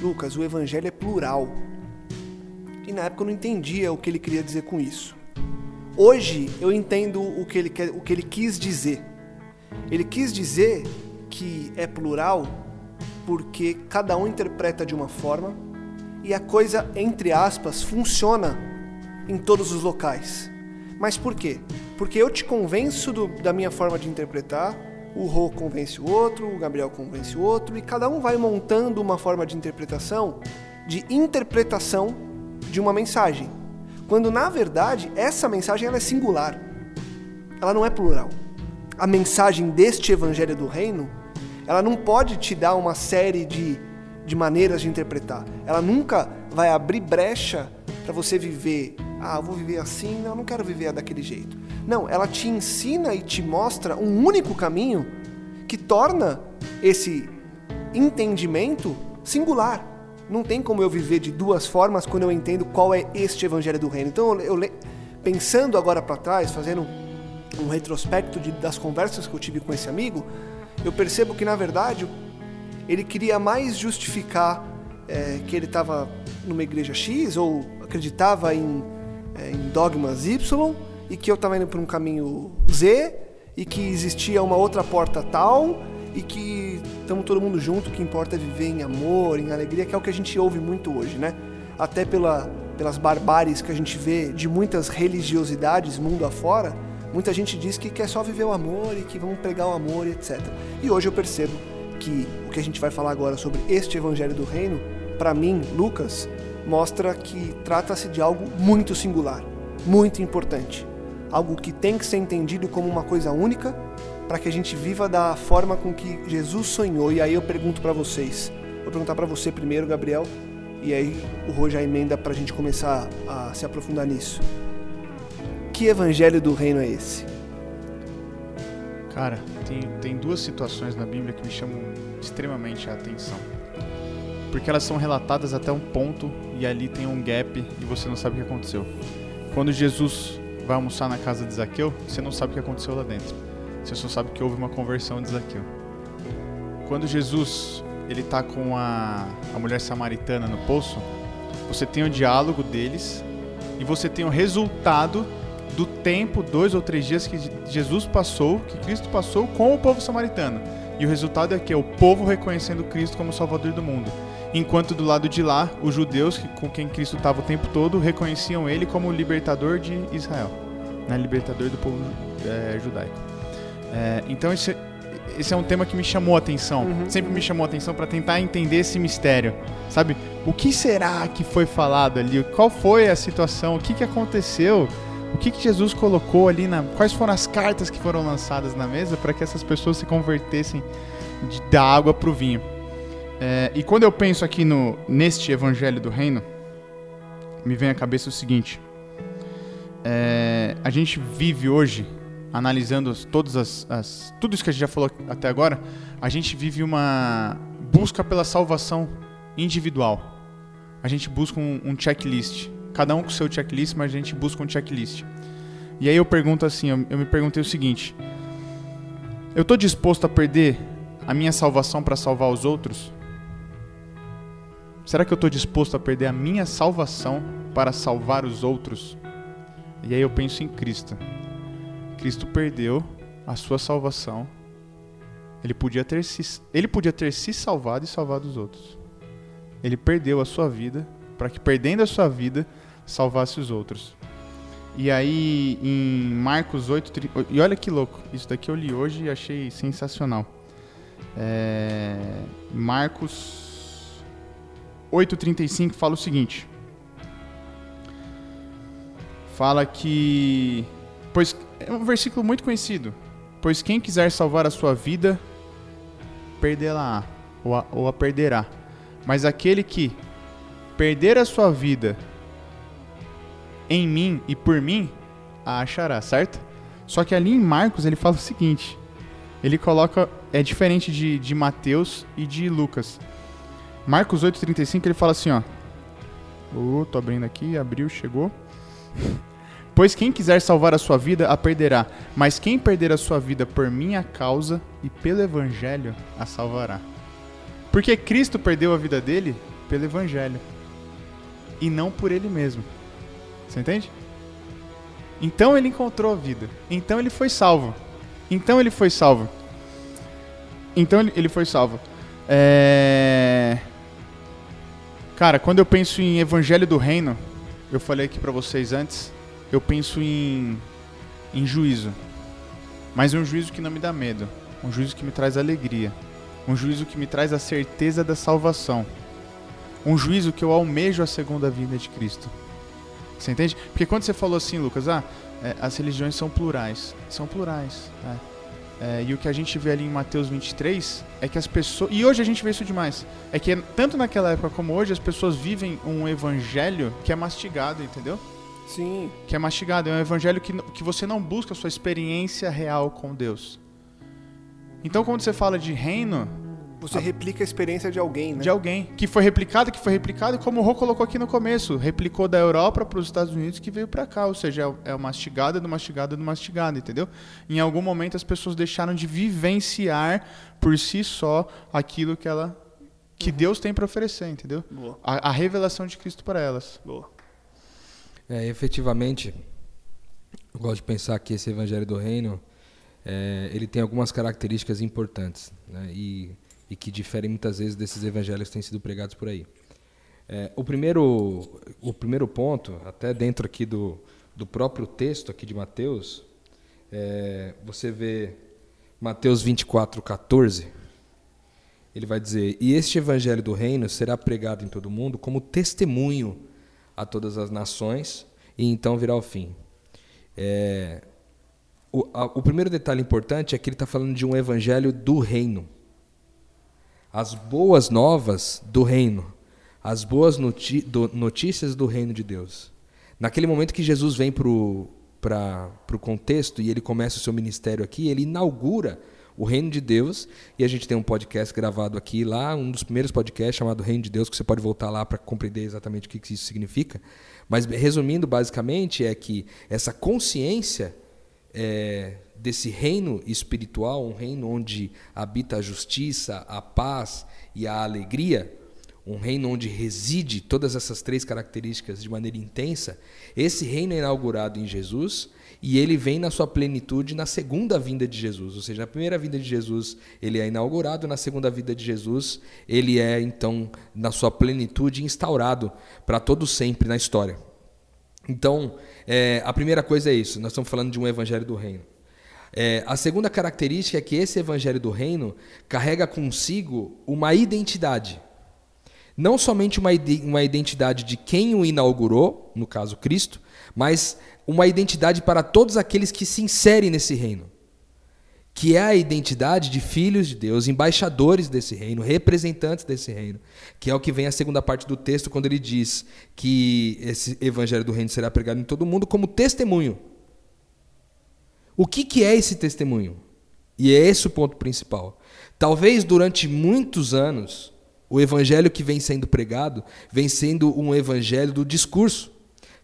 [0.00, 1.48] Lucas, o evangelho é plural.
[2.86, 5.16] E na época eu não entendia o que ele queria dizer com isso.
[5.96, 9.02] Hoje eu entendo o que ele, quer, o que ele quis dizer.
[9.90, 10.84] Ele quis dizer
[11.28, 12.46] que é plural
[13.26, 15.63] porque cada um interpreta de uma forma
[16.24, 18.58] e a coisa, entre aspas, funciona
[19.28, 20.50] em todos os locais.
[20.98, 21.60] Mas por quê?
[21.98, 24.74] Porque eu te convenço do- da minha forma de interpretar,
[25.14, 29.00] o Rô convence o outro, o Gabriel convence o outro, e cada um vai montando
[29.00, 30.40] uma forma de interpretação,
[30.88, 32.14] de interpretação
[32.70, 33.48] de uma mensagem.
[34.08, 36.58] Quando na verdade essa mensagem ela é singular.
[37.60, 38.28] Ela não é plural.
[38.98, 41.08] A mensagem deste evangelho do reino,
[41.66, 43.80] ela não pode te dar uma série de,
[44.26, 45.44] de maneiras de interpretar.
[45.66, 47.70] Ela nunca vai abrir brecha
[48.04, 48.96] para você viver.
[49.20, 51.56] Ah, vou viver assim, não, não quero viver daquele jeito.
[51.86, 55.06] Não, ela te ensina e te mostra um único caminho
[55.68, 56.40] que torna
[56.82, 57.28] esse
[57.94, 59.86] entendimento singular.
[60.28, 63.78] Não tem como eu viver de duas formas quando eu entendo qual é este evangelho
[63.78, 64.08] do reino.
[64.08, 64.58] Então, eu,
[65.22, 66.86] pensando agora para trás, fazendo
[67.62, 70.24] um retrospecto de- das conversas que eu tive com esse amigo,
[70.84, 72.08] eu percebo que na verdade
[72.88, 74.64] ele queria mais justificar
[75.08, 76.08] eh, que ele estava
[76.46, 78.82] numa igreja X ou acreditava em,
[79.34, 80.74] eh, em dogmas Y
[81.08, 83.14] e que eu estava indo por um caminho Z
[83.56, 85.82] e que existia uma outra porta tal
[86.14, 89.94] e que estamos todo mundo junto, que importa é viver em amor, em alegria, que
[89.94, 91.34] é o que a gente ouve muito hoje, né?
[91.76, 96.74] Até pela, pelas barbáries que a gente vê de muitas religiosidades mundo afora,
[97.12, 100.06] muita gente diz que quer só viver o amor e que vamos pregar o amor
[100.06, 100.40] etc.
[100.82, 101.73] E hoje eu percebo
[102.04, 104.78] que o que a gente vai falar agora sobre este evangelho do reino,
[105.18, 106.28] para mim, Lucas,
[106.66, 109.42] mostra que trata-se de algo muito singular,
[109.86, 110.86] muito importante.
[111.30, 113.74] Algo que tem que ser entendido como uma coisa única
[114.28, 117.10] para que a gente viva da forma com que Jesus sonhou.
[117.10, 118.52] E aí eu pergunto para vocês.
[118.82, 120.24] Vou perguntar para você primeiro, Gabriel,
[120.82, 121.16] e aí
[121.48, 124.40] o Rô já emenda para a gente começar a se aprofundar nisso.
[125.72, 127.33] Que evangelho do reino é esse?
[129.14, 131.80] Cara, tem, tem duas situações na Bíblia que me chamam
[132.20, 133.38] extremamente a atenção.
[134.50, 138.16] Porque elas são relatadas até um ponto e ali tem um gap e você não
[138.16, 138.84] sabe o que aconteceu.
[139.54, 143.04] Quando Jesus vai almoçar na casa de Zaqueu, você não sabe o que aconteceu lá
[143.04, 143.34] dentro.
[143.84, 145.62] Você só sabe que houve uma conversão de Zaqueu.
[146.88, 150.98] Quando Jesus ele tá com a, a mulher samaritana no poço,
[151.68, 153.24] você tem o diálogo deles
[153.78, 155.24] e você tem o resultado
[155.76, 160.00] do tempo, dois ou três dias que Jesus passou, que Cristo passou com o povo
[160.00, 160.60] samaritano.
[160.98, 164.10] E o resultado é que é o povo reconhecendo Cristo como Salvador do mundo.
[164.52, 168.68] Enquanto do lado de lá, os judeus, com quem Cristo estava o tempo todo, reconheciam
[168.68, 170.50] ele como libertador de Israel,
[171.08, 171.16] né?
[171.18, 171.98] libertador do povo
[172.46, 173.14] é, judaico.
[173.92, 174.76] É, então esse,
[175.36, 177.10] esse é um tema que me chamou a atenção, Uhum.
[177.10, 179.54] sempre me chamou a atenção para tentar entender esse mistério,
[179.90, 180.16] sabe?
[180.46, 182.44] O que será que foi falado ali?
[182.54, 183.74] Qual foi a situação?
[183.74, 184.88] O que, que aconteceu?
[185.34, 186.82] O que, que Jesus colocou ali na.
[186.96, 190.82] Quais foram as cartas que foram lançadas na mesa para que essas pessoas se convertessem
[191.50, 192.62] de- da água para o vinho?
[193.40, 196.40] É, e quando eu penso aqui no, neste Evangelho do Reino,
[197.64, 198.80] me vem à cabeça o seguinte:
[200.04, 202.06] é, a gente vive hoje,
[202.52, 205.80] analisando as- todas as, as- tudo isso que a gente já falou até agora,
[206.20, 207.56] a gente vive uma
[207.92, 209.08] busca pela salvação
[209.58, 210.32] individual.
[211.02, 214.62] A gente busca um, um checklist, cada um com seu checklist, mas a gente busca
[214.62, 215.24] um checklist.
[216.00, 218.14] E aí eu pergunto assim, eu, eu me perguntei o seguinte:
[219.54, 220.78] eu estou disposto a perder
[221.26, 223.12] a minha salvação para salvar os outros?
[225.04, 227.42] Será que eu estou disposto a perder a minha salvação
[227.74, 229.18] para salvar os outros?
[230.02, 231.16] E aí eu penso em Cristo.
[232.18, 233.04] Cristo perdeu
[233.46, 234.46] a sua salvação.
[235.62, 238.98] Ele podia ter se, ele podia ter se salvado e salvado os outros.
[239.82, 242.66] Ele perdeu a sua vida para que perdendo a sua vida
[243.06, 244.14] salvasse os outros.
[244.96, 249.24] E aí em Marcos 8, tri- e olha que louco, isso daqui eu li hoje
[249.24, 250.46] e achei sensacional.
[251.36, 252.16] É,
[252.72, 254.22] Marcos
[255.12, 256.68] 8:35 fala o seguinte:
[259.56, 260.84] Fala que
[261.32, 263.14] pois é um versículo muito conhecido.
[263.60, 265.38] Pois quem quiser salvar a sua vida
[266.60, 267.24] perdê-la
[267.64, 268.66] ou ou a perderá.
[269.26, 270.12] Mas aquele que
[270.96, 272.16] perder a sua vida
[273.88, 275.10] em mim e por mim,
[275.64, 276.60] a achará, certo?
[277.06, 278.98] Só que ali em Marcos ele fala o seguinte:
[279.62, 283.20] ele coloca, é diferente de, de Mateus e de Lucas.
[284.06, 285.62] Marcos 8,35 ele fala assim: ó.
[286.76, 288.50] Oh, tô abrindo aqui, abriu, chegou.
[289.94, 292.06] Pois quem quiser salvar a sua vida, a perderá.
[292.34, 297.00] Mas quem perder a sua vida por minha causa e pelo evangelho, a salvará.
[297.92, 299.54] Porque Cristo perdeu a vida dele
[299.88, 300.58] pelo evangelho.
[301.80, 302.82] E não por ele mesmo.
[303.68, 304.10] Você entende?
[305.40, 306.68] Então ele encontrou a vida.
[306.90, 307.94] Então ele foi salvo.
[308.50, 309.48] Então ele foi salvo.
[310.96, 311.98] Então ele, foi salvo.
[312.48, 313.78] É...
[315.36, 317.36] Cara, quando eu penso em Evangelho do Reino,
[317.90, 319.32] eu falei aqui pra vocês antes,
[319.72, 320.78] eu penso em,
[321.52, 322.12] em juízo.
[323.14, 324.48] Mas um juízo que não me dá medo.
[324.82, 326.12] Um juízo que me traz alegria.
[326.66, 329.04] Um juízo que me traz a certeza da salvação.
[330.06, 332.48] Um juízo que eu almejo a segunda vinda de Cristo.
[333.38, 333.76] Você entende?
[333.90, 335.22] Porque quando você falou assim, Lucas, ah,
[335.62, 337.14] é, as religiões são plurais.
[337.28, 338.10] São plurais.
[338.22, 338.38] né?
[339.00, 342.10] É, e o que a gente vê ali em Mateus 23 é que as pessoas.
[342.12, 343.26] E hoje a gente vê isso demais.
[343.52, 348.02] É que tanto naquela época como hoje as pessoas vivem um evangelho que é mastigado,
[348.02, 348.38] entendeu?
[348.86, 349.30] Sim.
[349.48, 350.08] Que é mastigado.
[350.08, 353.80] É um evangelho que, que você não busca a sua experiência real com Deus.
[355.02, 356.48] Então quando você fala de reino,
[357.08, 358.62] Você replica a experiência de alguém, né?
[358.62, 361.96] de alguém que foi replicado, que foi replicado, como o Rô colocou aqui no começo,
[361.96, 364.98] replicou da Europa para os Estados Unidos que veio para cá, ou seja, é o-
[365.04, 367.28] é o mastigado do mastigado do mastigado, entendeu?
[367.68, 370.46] Em algum momento as pessoas deixaram de vivenciar
[370.80, 372.80] por si só aquilo que ela
[373.38, 374.82] que Deus tem para oferecer, entendeu?
[374.90, 376.98] Boa, A, a revelação de Cristo para elas.
[377.04, 377.28] boa.
[378.48, 379.54] É, efetivamente,
[380.72, 382.60] eu gosto de pensar que esse Evangelho do Reino,
[383.24, 386.52] é, ele tem algumas características importantes, né, e,
[386.90, 389.66] e que diferem muitas vezes desses evangelhos que têm sido pregados por aí.
[390.48, 394.18] É, o, primeiro, o primeiro ponto, até dentro aqui do,
[394.54, 396.44] do próprio texto aqui de Mateus,
[397.10, 398.54] é, você vê
[399.20, 400.88] Mateus 24, 14,
[402.14, 405.60] ele vai dizer: E este evangelho do reino será pregado em todo o mundo como
[405.60, 406.58] testemunho
[407.16, 409.74] a todas as nações, e então virá o fim.
[410.56, 411.22] É,
[412.12, 415.38] o, a- o primeiro detalhe importante é que ele está falando de um evangelho do
[415.38, 415.88] reino.
[417.34, 419.52] As boas novas do reino.
[420.00, 422.92] As boas notícias do reino de Deus.
[423.40, 428.28] Naquele momento que Jesus vem para o contexto e ele começa o seu ministério aqui,
[428.28, 429.18] ele inaugura
[429.56, 430.46] o reino de Deus.
[430.78, 434.22] E a gente tem um podcast gravado aqui, lá, um dos primeiros podcasts chamado Reino
[434.22, 437.20] de Deus, que você pode voltar lá para compreender exatamente o que que isso significa.
[437.68, 441.12] Mas, resumindo, basicamente, é que essa consciência
[441.74, 448.74] é, desse reino espiritual, um reino onde habita a justiça, a paz e a alegria,
[449.26, 453.20] um reino onde reside todas essas três características de maneira intensa,
[453.54, 455.50] esse reino é inaugurado em Jesus
[455.82, 458.76] e ele vem na sua plenitude na segunda vinda de Jesus.
[458.76, 462.62] Ou seja, na primeira vinda de Jesus ele é inaugurado, na segunda vinda de Jesus
[462.88, 465.92] ele é então na sua plenitude instaurado
[466.24, 467.58] para todo sempre na história.
[468.48, 468.94] Então,
[469.26, 470.58] é, a primeira coisa é isso.
[470.58, 472.13] Nós estamos falando de um evangelho do reino.
[472.76, 475.54] É, a segunda característica é que esse evangelho do reino
[475.88, 478.40] carrega consigo uma identidade.
[479.36, 480.10] Não somente uma,
[480.42, 483.60] uma identidade de quem o inaugurou, no caso Cristo,
[483.94, 487.70] mas uma identidade para todos aqueles que se inserem nesse reino.
[488.72, 493.60] Que é a identidade de filhos de Deus, embaixadores desse reino, representantes desse reino.
[494.00, 496.24] Que é o que vem a segunda parte do texto, quando ele diz
[496.56, 500.18] que esse evangelho do reino será pregado em todo mundo como testemunho.
[501.96, 503.36] O que, que é esse testemunho?
[503.98, 505.40] E é esse o ponto principal.
[505.78, 507.92] Talvez durante muitos anos,
[508.28, 510.02] o evangelho que vem sendo pregado
[510.32, 512.52] vem sendo um evangelho do discurso,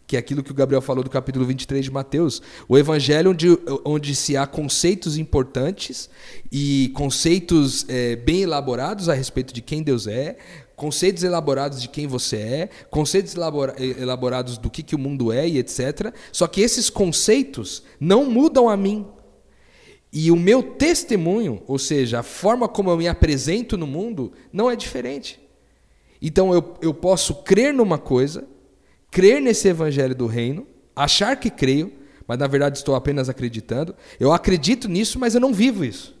[0.05, 2.41] que é aquilo que o Gabriel falou do capítulo 23 de Mateus.
[2.67, 3.47] O evangelho onde,
[3.85, 6.09] onde se há conceitos importantes
[6.51, 10.37] e conceitos é, bem elaborados a respeito de quem Deus é,
[10.81, 15.47] conceitos elaborados de quem você é, conceitos elabora elaborados do que, que o mundo é
[15.47, 16.11] e etc.
[16.31, 19.05] Só que esses conceitos não mudam a mim.
[20.11, 24.71] E o meu testemunho, ou seja, a forma como eu me apresento no mundo, não
[24.71, 25.39] é diferente.
[26.19, 28.47] Então eu, eu posso crer numa coisa,
[29.11, 30.65] crer nesse evangelho do reino,
[30.95, 31.93] achar que creio,
[32.27, 33.95] mas na verdade estou apenas acreditando.
[34.19, 36.15] Eu acredito nisso, mas eu não vivo isso.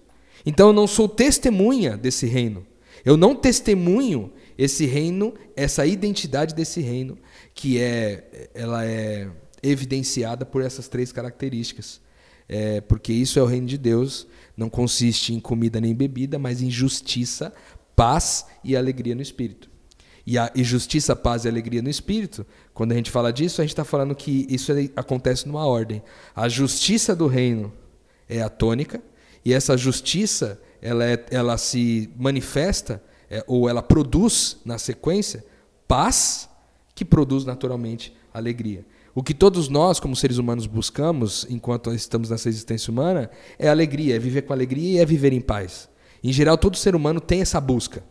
[0.45, 2.63] Então eu não sou testemunha desse reino.
[3.03, 7.17] Eu não testemunho esse reino, essa identidade desse reino,
[7.53, 9.27] que é ela é
[9.63, 12.01] evidenciada por essas três características
[12.51, 16.61] é, porque isso é o reino de Deus, não consiste em comida nem bebida, mas
[16.61, 17.53] em justiça,
[17.95, 19.69] paz e alegria no Espírito.
[20.27, 23.63] E a e justiça, paz e alegria no Espírito, quando a gente fala disso, a
[23.63, 26.03] gente está falando que isso acontece numa ordem.
[26.35, 27.71] A justiça do reino
[28.27, 29.01] é a tônica,
[29.45, 35.45] e essa justiça ela, é, ela se manifesta, é, ou ela produz na sequência,
[35.87, 36.49] paz,
[36.95, 38.85] que produz naturalmente alegria.
[39.13, 44.15] O que todos nós, como seres humanos, buscamos enquanto estamos nessa existência humana é alegria,
[44.15, 45.89] é viver com alegria e é viver em paz.
[46.23, 48.03] Em geral, todo ser humano tem essa busca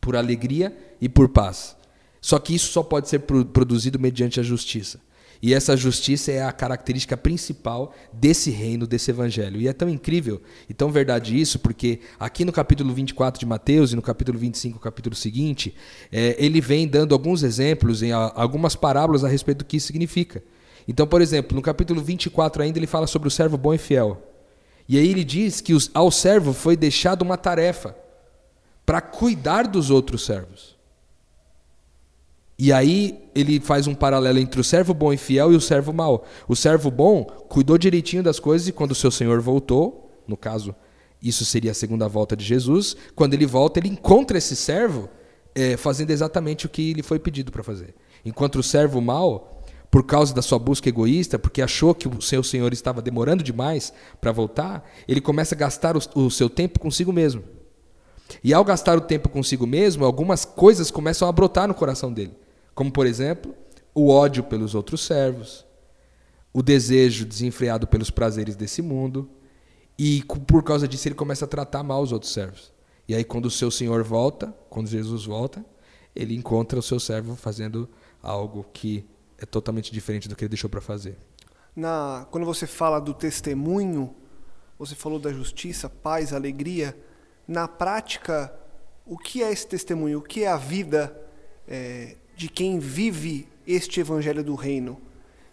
[0.00, 1.76] por alegria e por paz.
[2.20, 5.00] Só que isso só pode ser produzido mediante a justiça.
[5.42, 9.60] E essa justiça é a característica principal desse reino, desse evangelho.
[9.60, 13.92] E é tão incrível e tão verdade isso, porque aqui no capítulo 24 de Mateus
[13.92, 15.74] e no capítulo 25, capítulo seguinte,
[16.12, 20.42] é, ele vem dando alguns exemplos, em algumas parábolas a respeito do que isso significa.
[20.86, 24.20] Então, por exemplo, no capítulo 24 ainda ele fala sobre o servo bom e fiel.
[24.86, 27.96] E aí ele diz que ao servo foi deixado uma tarefa
[28.84, 30.79] para cuidar dos outros servos.
[32.62, 35.94] E aí ele faz um paralelo entre o servo bom e fiel e o servo
[35.94, 36.26] mau.
[36.46, 40.74] O servo bom cuidou direitinho das coisas e quando o seu senhor voltou, no caso,
[41.22, 45.08] isso seria a segunda volta de Jesus, quando ele volta, ele encontra esse servo
[45.54, 47.94] é, fazendo exatamente o que lhe foi pedido para fazer.
[48.26, 52.42] Enquanto o servo mau, por causa da sua busca egoísta, porque achou que o seu
[52.42, 57.10] senhor estava demorando demais para voltar, ele começa a gastar o, o seu tempo consigo
[57.10, 57.42] mesmo.
[58.44, 62.34] E ao gastar o tempo consigo mesmo, algumas coisas começam a brotar no coração dele.
[62.80, 63.54] Como, por exemplo,
[63.94, 65.66] o ódio pelos outros servos,
[66.50, 69.28] o desejo desenfreado pelos prazeres desse mundo,
[69.98, 72.72] e por causa disso ele começa a tratar mal os outros servos.
[73.06, 75.62] E aí, quando o seu senhor volta, quando Jesus volta,
[76.16, 77.86] ele encontra o seu servo fazendo
[78.22, 79.04] algo que
[79.36, 81.18] é totalmente diferente do que ele deixou para fazer.
[81.76, 84.16] Na, quando você fala do testemunho,
[84.78, 86.98] você falou da justiça, paz, alegria.
[87.46, 88.50] Na prática,
[89.04, 90.20] o que é esse testemunho?
[90.20, 91.14] O que é a vida
[91.68, 94.98] é, de quem vive este evangelho do reino.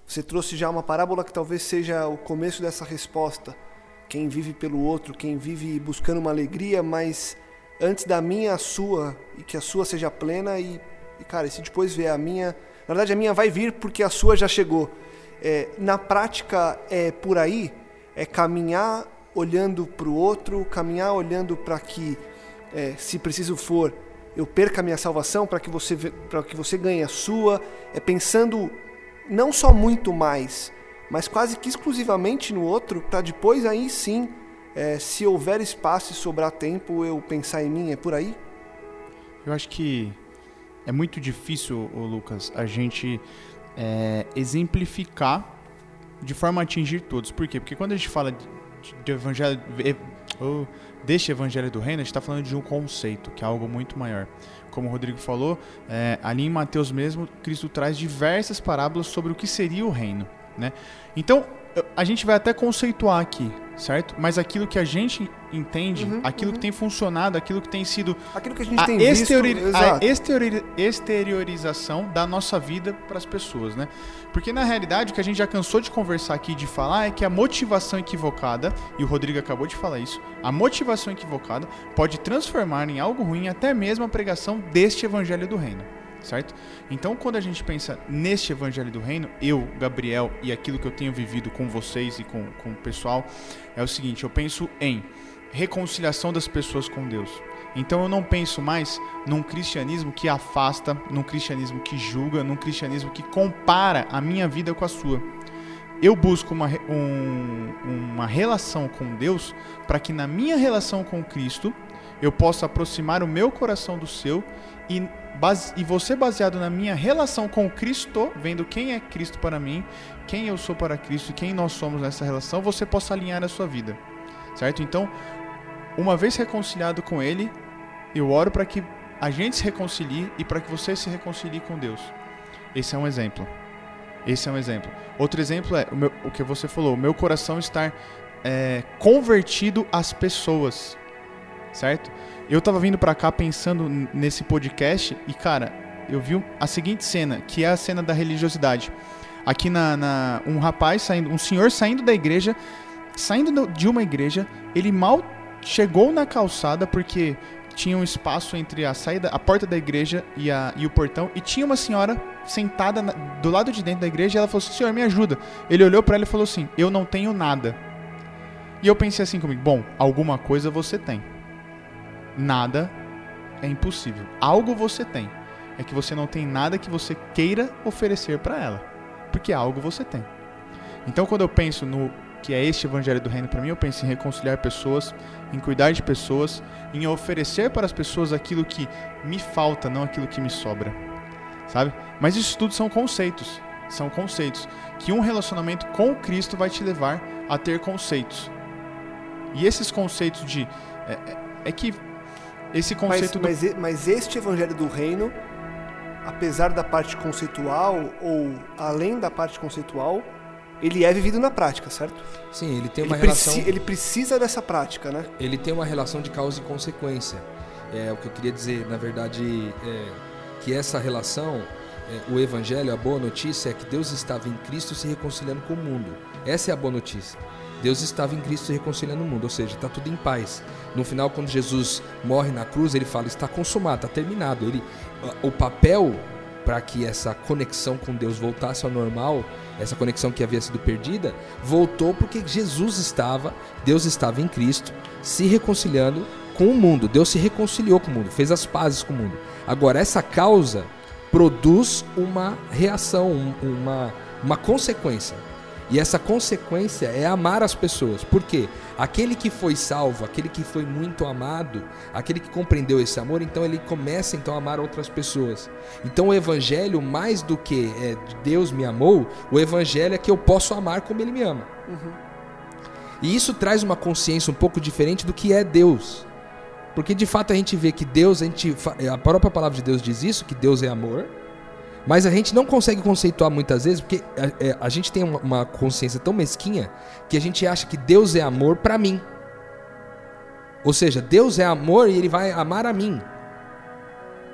[0.05, 3.53] Você trouxe já uma parábola que talvez seja o começo dessa resposta.
[4.07, 7.35] Quem vive pelo outro, quem vive buscando uma alegria, mas
[7.81, 10.79] antes da minha, a sua, e que a sua seja plena, e,
[11.19, 12.55] e cara, se depois vier a minha.
[12.87, 14.89] Na verdade, a minha vai vir porque a sua já chegou.
[15.43, 17.69] É, na prática, é por aí,
[18.15, 19.05] é caminhar
[19.35, 22.17] olhando para o outro, caminhar olhando para que,
[22.73, 23.93] é, se preciso for,
[24.37, 25.95] eu perca a minha salvação para que você
[26.29, 27.59] para que você ganhe a sua,
[27.93, 28.71] é pensando
[29.27, 30.71] não só muito mais,
[31.09, 34.29] mas quase que exclusivamente no outro, para depois aí sim,
[34.75, 38.35] é, se houver espaço e sobrar tempo, eu pensar em mim, é por aí?
[39.45, 40.13] Eu acho que
[40.85, 43.19] é muito difícil, Lucas, a gente
[43.75, 45.55] é, exemplificar
[46.21, 47.31] de forma a atingir todos.
[47.31, 47.59] Por quê?
[47.59, 48.47] Porque quando a gente fala de,
[49.03, 49.59] de evangelho,
[50.39, 50.67] ou
[51.07, 53.97] deste evangelho do reino, a gente está falando de um conceito, que é algo muito
[53.97, 54.27] maior.
[54.69, 55.57] Como o Rodrigo falou,
[55.89, 60.27] é, ali em Mateus mesmo, Cristo traz diversas parábolas sobre o que seria o reino.
[60.57, 60.73] Né?
[61.15, 61.45] Então,
[61.95, 64.15] a gente vai até conceituar aqui, certo?
[64.17, 68.17] Mas aquilo que a gente entende, Uhum, aquilo que tem funcionado, aquilo que tem sido
[68.35, 69.75] Aquilo que a gente a, tem exteriori- visto...
[69.75, 73.87] a exteriori- exteriorização da nossa vida para as pessoas, né?
[74.33, 77.11] Porque na realidade o que a gente já cansou de conversar aqui, de falar, é
[77.11, 82.19] que a motivação equivocada, e o Rodrigo acabou de falar isso, a motivação equivocada pode
[82.19, 85.83] transformar em algo ruim até mesmo a pregação deste evangelho do reino.
[86.21, 86.53] Certo?
[86.91, 90.91] Então, quando a gente pensa neste evangelho do reino, eu, Gabriel, e aquilo que eu
[90.91, 93.25] tenho vivido com vocês e com, com o pessoal,
[93.75, 95.03] é o seguinte: eu penso em
[95.51, 97.29] reconciliação das pessoas com Deus.
[97.75, 103.11] Então eu não penso mais num cristianismo que afasta, num cristianismo que julga, num cristianismo
[103.11, 105.21] que compara a minha vida com a sua.
[106.01, 109.53] Eu busco uma, um- uma relação com Deus
[109.87, 111.73] para que na minha relação com Cristo
[112.21, 114.43] eu possa aproximar o meu coração do seu
[114.89, 119.59] e, base- e você baseado na minha relação com Cristo, vendo quem é Cristo para
[119.59, 119.83] mim,
[120.27, 123.47] quem eu sou para Cristo e quem nós somos nessa relação, você possa alinhar a
[123.47, 123.97] sua vida.
[124.55, 124.81] Certo?
[124.81, 125.09] Então,
[125.97, 127.51] uma vez reconciliado com Ele,
[128.15, 128.83] eu oro para que
[129.19, 132.01] a gente se reconcilie e para que você se reconcilie com Deus.
[132.75, 133.47] Esse é um exemplo.
[134.25, 134.91] Esse é um exemplo.
[135.17, 137.93] Outro exemplo é o, meu- o que você falou, o meu coração estar
[138.43, 140.97] é, convertido às pessoas,
[141.77, 142.11] certo?
[142.49, 145.71] Eu tava vindo pra cá pensando nesse podcast e, cara,
[146.09, 148.91] eu vi a seguinte cena, que é a cena da religiosidade.
[149.45, 152.55] Aqui na, na- um rapaz saindo, um senhor saindo da igreja,
[153.15, 155.23] saindo do- de uma igreja, ele mal
[155.61, 157.35] chegou na calçada porque
[157.75, 161.29] tinha um espaço entre a saída, a porta da igreja e, a, e o portão
[161.35, 164.59] e tinha uma senhora sentada na- do lado de dentro da igreja e ela falou
[164.65, 165.37] assim: "Senhor, me ajuda".
[165.69, 167.75] Ele olhou pra ela e falou assim: "Eu não tenho nada".
[168.81, 171.21] E eu pensei assim comigo: "Bom, alguma coisa você tem.
[172.37, 172.89] Nada
[173.61, 174.25] é impossível.
[174.39, 175.29] Algo você tem.
[175.77, 178.77] É que você não tem nada que você queira oferecer pra ela,
[179.31, 180.25] porque algo você tem.
[181.07, 182.11] Então, quando eu penso no
[182.41, 185.13] que é este evangelho do reino para mim, eu penso em reconciliar pessoas,
[185.53, 186.63] em cuidar de pessoas,
[186.93, 188.87] em oferecer para as pessoas aquilo que
[189.23, 190.93] me falta, não aquilo que me sobra.
[191.67, 191.93] Sabe?
[192.19, 193.61] Mas isso tudo são conceitos.
[193.89, 194.67] São conceitos
[194.99, 198.51] que um relacionamento com Cristo vai te levar a ter conceitos.
[199.53, 200.67] E esses conceitos de
[201.07, 201.93] é, é- é que
[202.73, 205.31] esse Mas, conceito do mas, e- mas este evangelho do reino,
[206.25, 210.21] apesar da parte conceitual ou além da parte conceitual,
[210.81, 212.21] ele é vivido na prática, certo?
[212.51, 213.53] Sim, ele tem Ele, uma relação.
[213.53, 215.25] preci- ele precisa dessa prática, né?
[215.39, 217.37] ele tem uma relação de causa e consequência.
[217.93, 220.05] É o que eu queria dizer, na verdade, é
[220.61, 221.63] que essa relação,
[222.11, 225.73] é, o evangelho, a boa notícia é que Deus estava em Cristo se reconciliando com
[225.73, 226.13] o mundo.
[226.45, 227.39] Essa é a boa notícia.
[227.81, 230.63] Deus estava em Cristo reconciliando o mundo, ou seja, está tudo em paz.
[230.95, 234.65] No final, quando Jesus morre na cruz, ele fala: está consumado, está terminado.
[234.65, 234.83] Ele,
[235.43, 236.15] o papel
[236.65, 239.41] para que essa conexão com Deus voltasse ao normal,
[239.79, 243.53] essa conexão que havia sido perdida, voltou porque Jesus estava,
[243.85, 246.25] Deus estava em Cristo, se reconciliando
[246.55, 247.07] com o mundo.
[247.07, 249.37] Deus se reconciliou com o mundo, fez as pazes com o mundo.
[249.65, 250.83] Agora, essa causa
[251.31, 254.13] produz uma reação, um- uma,
[254.43, 255.37] uma consequência.
[255.89, 258.23] E essa consequência é amar as pessoas.
[258.23, 258.67] Por quê?
[258.97, 261.81] Aquele que foi salvo, aquele que foi muito amado,
[262.13, 265.69] aquele que compreendeu esse amor, então ele começa então a amar outras pessoas.
[266.03, 270.37] Então o evangelho, mais do que é, Deus me amou, o evangelho é que eu
[270.37, 271.65] posso amar como ele me ama.
[273.21, 276.25] E isso traz uma consciência um pouco diferente do que é Deus.
[276.93, 278.75] Porque de fato a gente vê que Deus, a, gente,
[279.11, 281.27] a própria palavra de Deus diz isso, que Deus é amor,
[282.07, 285.39] mas a gente não consegue conceituar muitas vezes, porque a, é, a gente tem uma,
[285.39, 286.89] uma consciência tão mesquinha
[287.27, 289.19] que a gente acha que Deus é amor pra mim.
[290.85, 293.21] Ou seja, Deus é amor e ele vai amar a mim.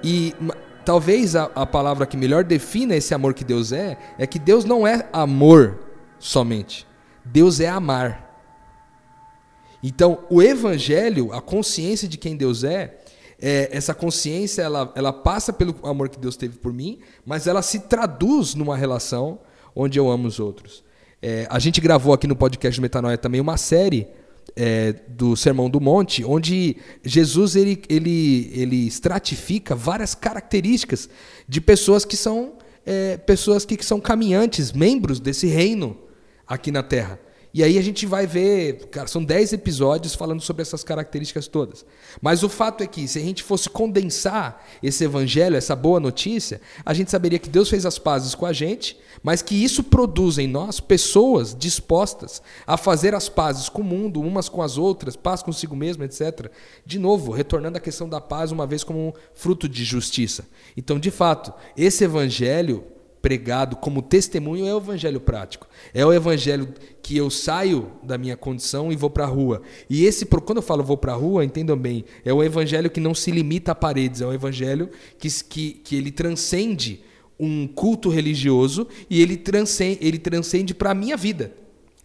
[0.04, 0.34] E
[0.84, 4.66] talvez a, a palavra que melhor defina esse amor que Deus é, é que Deus
[4.66, 5.80] não é amor
[6.18, 6.88] somente.
[7.24, 8.34] Deus é amar.
[9.82, 13.00] Então, o evangelho, a consciência de quem Deus é,
[13.46, 17.62] é, essa consciência ela, ela passa pelo amor que Deus teve por mim, mas ela
[17.62, 19.40] se traduz numa relação
[19.76, 20.82] onde eu amo os outros.
[21.22, 24.08] É, a gente gravou aqui no podcast do Metanoia também uma série
[24.56, 31.10] é, do Sermão do Monte, onde Jesus ele, ele, ele estratifica várias características
[31.46, 32.54] de pessoas que são
[32.86, 35.98] é, pessoas que, que são caminhantes, membros desse reino
[36.48, 37.20] aqui na Terra.
[37.54, 41.86] E aí a gente vai ver, cara, são 10 episódios falando sobre essas características todas.
[42.20, 46.60] Mas o fato é que se a gente fosse condensar esse evangelho, essa boa notícia,
[46.84, 50.40] a gente saberia que Deus fez as pazes com a gente, mas que isso produz
[50.40, 55.16] em nós pessoas dispostas a fazer as pazes com o mundo, umas com as outras,
[55.16, 56.50] paz consigo mesmo, etc.
[56.84, 60.48] De novo, retornando à questão da paz uma vez como um fruto de justiça.
[60.76, 62.84] Então, de fato, esse evangelho
[63.24, 65.66] pregado como testemunho é o evangelho prático.
[65.94, 66.68] É o evangelho
[67.02, 69.62] que eu saio da minha condição e vou para a rua.
[69.90, 73.00] E esse, quando eu falo vou para a rua, entendam bem, é o evangelho que
[73.00, 77.02] não se limita a paredes, é um evangelho que, que, que ele transcende
[77.40, 81.54] um culto religioso e ele transcende, ele transcende para a minha vida.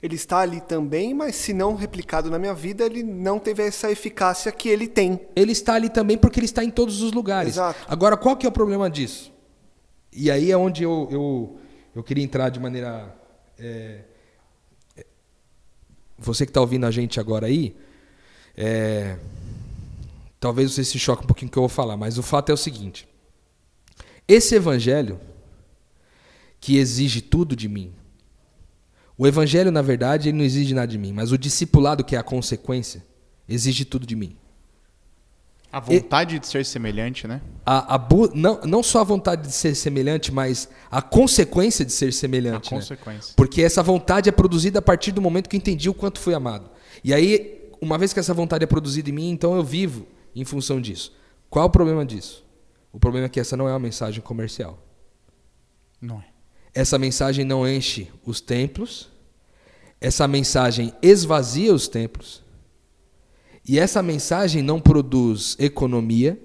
[0.01, 3.91] Ele está ali também, mas se não replicado na minha vida, ele não teve essa
[3.91, 5.19] eficácia que ele tem.
[5.35, 7.55] Ele está ali também porque ele está em todos os lugares.
[7.55, 7.81] Exato.
[7.89, 9.37] Agora, qual que é o problema disso?
[10.13, 11.61] E aí é onde eu, eu,
[11.95, 13.15] eu queria entrar de maneira.
[13.59, 14.05] É,
[14.97, 15.07] é
[16.19, 17.77] você que está ouvindo a gente agora aí,
[18.57, 19.19] é,
[20.41, 22.51] talvez você se choque um pouquinho com o que eu vou falar, mas o fato
[22.51, 23.09] é o seguinte:
[24.27, 25.21] esse evangelho
[26.61, 27.93] que exige tudo de mim,
[29.17, 32.19] o evangelho, na verdade, ele não exige nada de mim, mas o discipulado, que é
[32.19, 33.05] a consequência,
[33.49, 34.37] exige tudo de mim.
[35.71, 37.43] A vontade e, de ser semelhante, né?
[37.65, 42.13] A, a não, não só a vontade de ser semelhante, mas a consequência de ser
[42.13, 42.73] semelhante.
[42.73, 42.83] A né?
[42.83, 43.35] consequência.
[43.37, 46.33] Porque essa vontade é produzida a partir do momento que eu entendi o quanto fui
[46.33, 46.71] amado.
[47.05, 50.45] E aí, uma vez que essa vontade é produzida em mim, então eu vivo em
[50.45, 51.15] função disso.
[51.51, 52.45] Qual o problema disso?
[52.91, 54.83] O problema é que essa não é uma mensagem comercial.
[56.01, 56.27] Não é.
[56.75, 59.11] Essa mensagem não enche os templos.
[60.01, 62.43] Essa mensagem esvazia os templos
[63.69, 66.41] e essa mensagem não produz economia,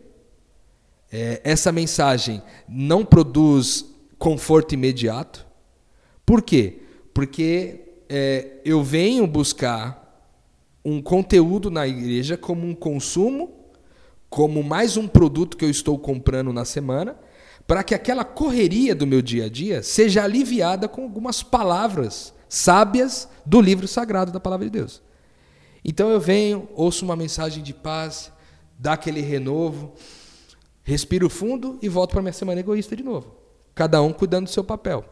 [1.10, 3.86] é, essa mensagem não produz
[4.20, 5.48] conforto imediato.
[6.26, 6.82] Por quê?
[7.14, 10.04] Porque é, eu venho buscar
[10.84, 13.52] um conteúdo na igreja como um consumo,
[14.30, 17.16] como mais um produto que eu estou comprando na semana,
[17.66, 23.30] para que aquela correria do meu dia a dia seja aliviada com algumas palavras sábias
[23.46, 25.02] do livro sagrado da palavra de Deus.
[25.84, 28.32] Então eu venho, ouço uma mensagem de paz,
[28.80, 29.94] dá aquele renovo,
[30.84, 33.36] respiro fundo e volto para minha semana egoísta de novo.
[33.76, 35.04] Cada um cuidando do seu papel.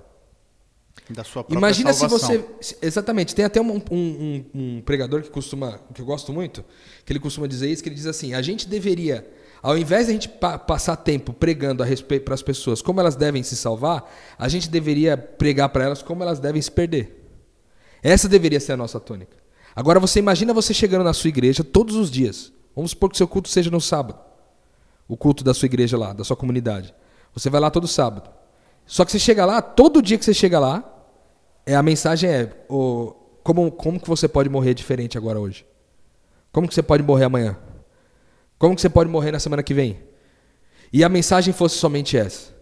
[1.10, 2.30] Da sua própria Imagina salvação.
[2.30, 2.78] se você.
[2.82, 3.34] Exatamente.
[3.34, 5.80] Tem até um, um, um, pregador que costuma.
[5.94, 6.64] que eu gosto muito,
[7.06, 9.28] que ele costuma dizer isso, que ele diz assim: a gente deveria,
[9.62, 13.00] ao invés de a gente pa passar tempo pregando a respeito para as pessoas como
[13.00, 17.18] elas devem se salvar, a gente deveria pregar para elas como elas devem se perder.
[18.04, 19.41] Essa deveria ser a nossa tônica.
[19.76, 22.52] Agora você imagina você chegando na sua igreja todos os dias.
[22.76, 24.20] Vamos supor que seu culto seja no sábado.
[25.08, 26.94] O culto da sua igreja lá, da sua comunidade.
[27.34, 28.30] Você vai lá todo sábado.
[28.86, 30.84] Só que você chega lá, todo dia que você chega lá,
[31.66, 33.14] é a mensagem é o,
[33.44, 35.66] como, como que você pode morrer diferente agora hoje?
[36.52, 37.58] Como que você pode morrer amanhã?
[38.58, 40.00] Como que você pode morrer na semana que vem?
[40.92, 42.61] E a mensagem fosse somente essa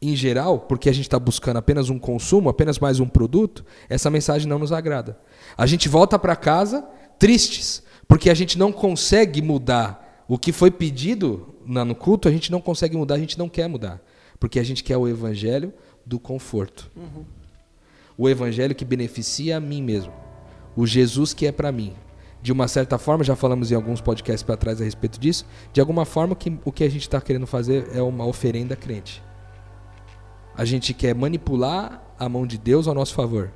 [0.00, 4.08] em geral, porque a gente está buscando apenas um consumo, apenas mais um produto, essa
[4.10, 5.18] mensagem não nos agrada.
[5.56, 6.86] A gente volta para casa
[7.18, 12.50] tristes, porque a gente não consegue mudar o que foi pedido no culto, a gente
[12.52, 14.00] não consegue mudar, a gente não quer mudar,
[14.38, 15.72] porque a gente quer o evangelho
[16.06, 16.90] do conforto.
[16.96, 17.24] Uhum.
[18.16, 20.12] O evangelho que beneficia a mim mesmo.
[20.76, 21.92] O Jesus que é para mim.
[22.40, 25.80] De uma certa forma, já falamos em alguns podcasts para trás a respeito disso, de
[25.80, 29.22] alguma forma que, o que a gente está querendo fazer é uma oferenda crente.
[30.58, 33.52] A gente quer manipular a mão de Deus ao nosso favor.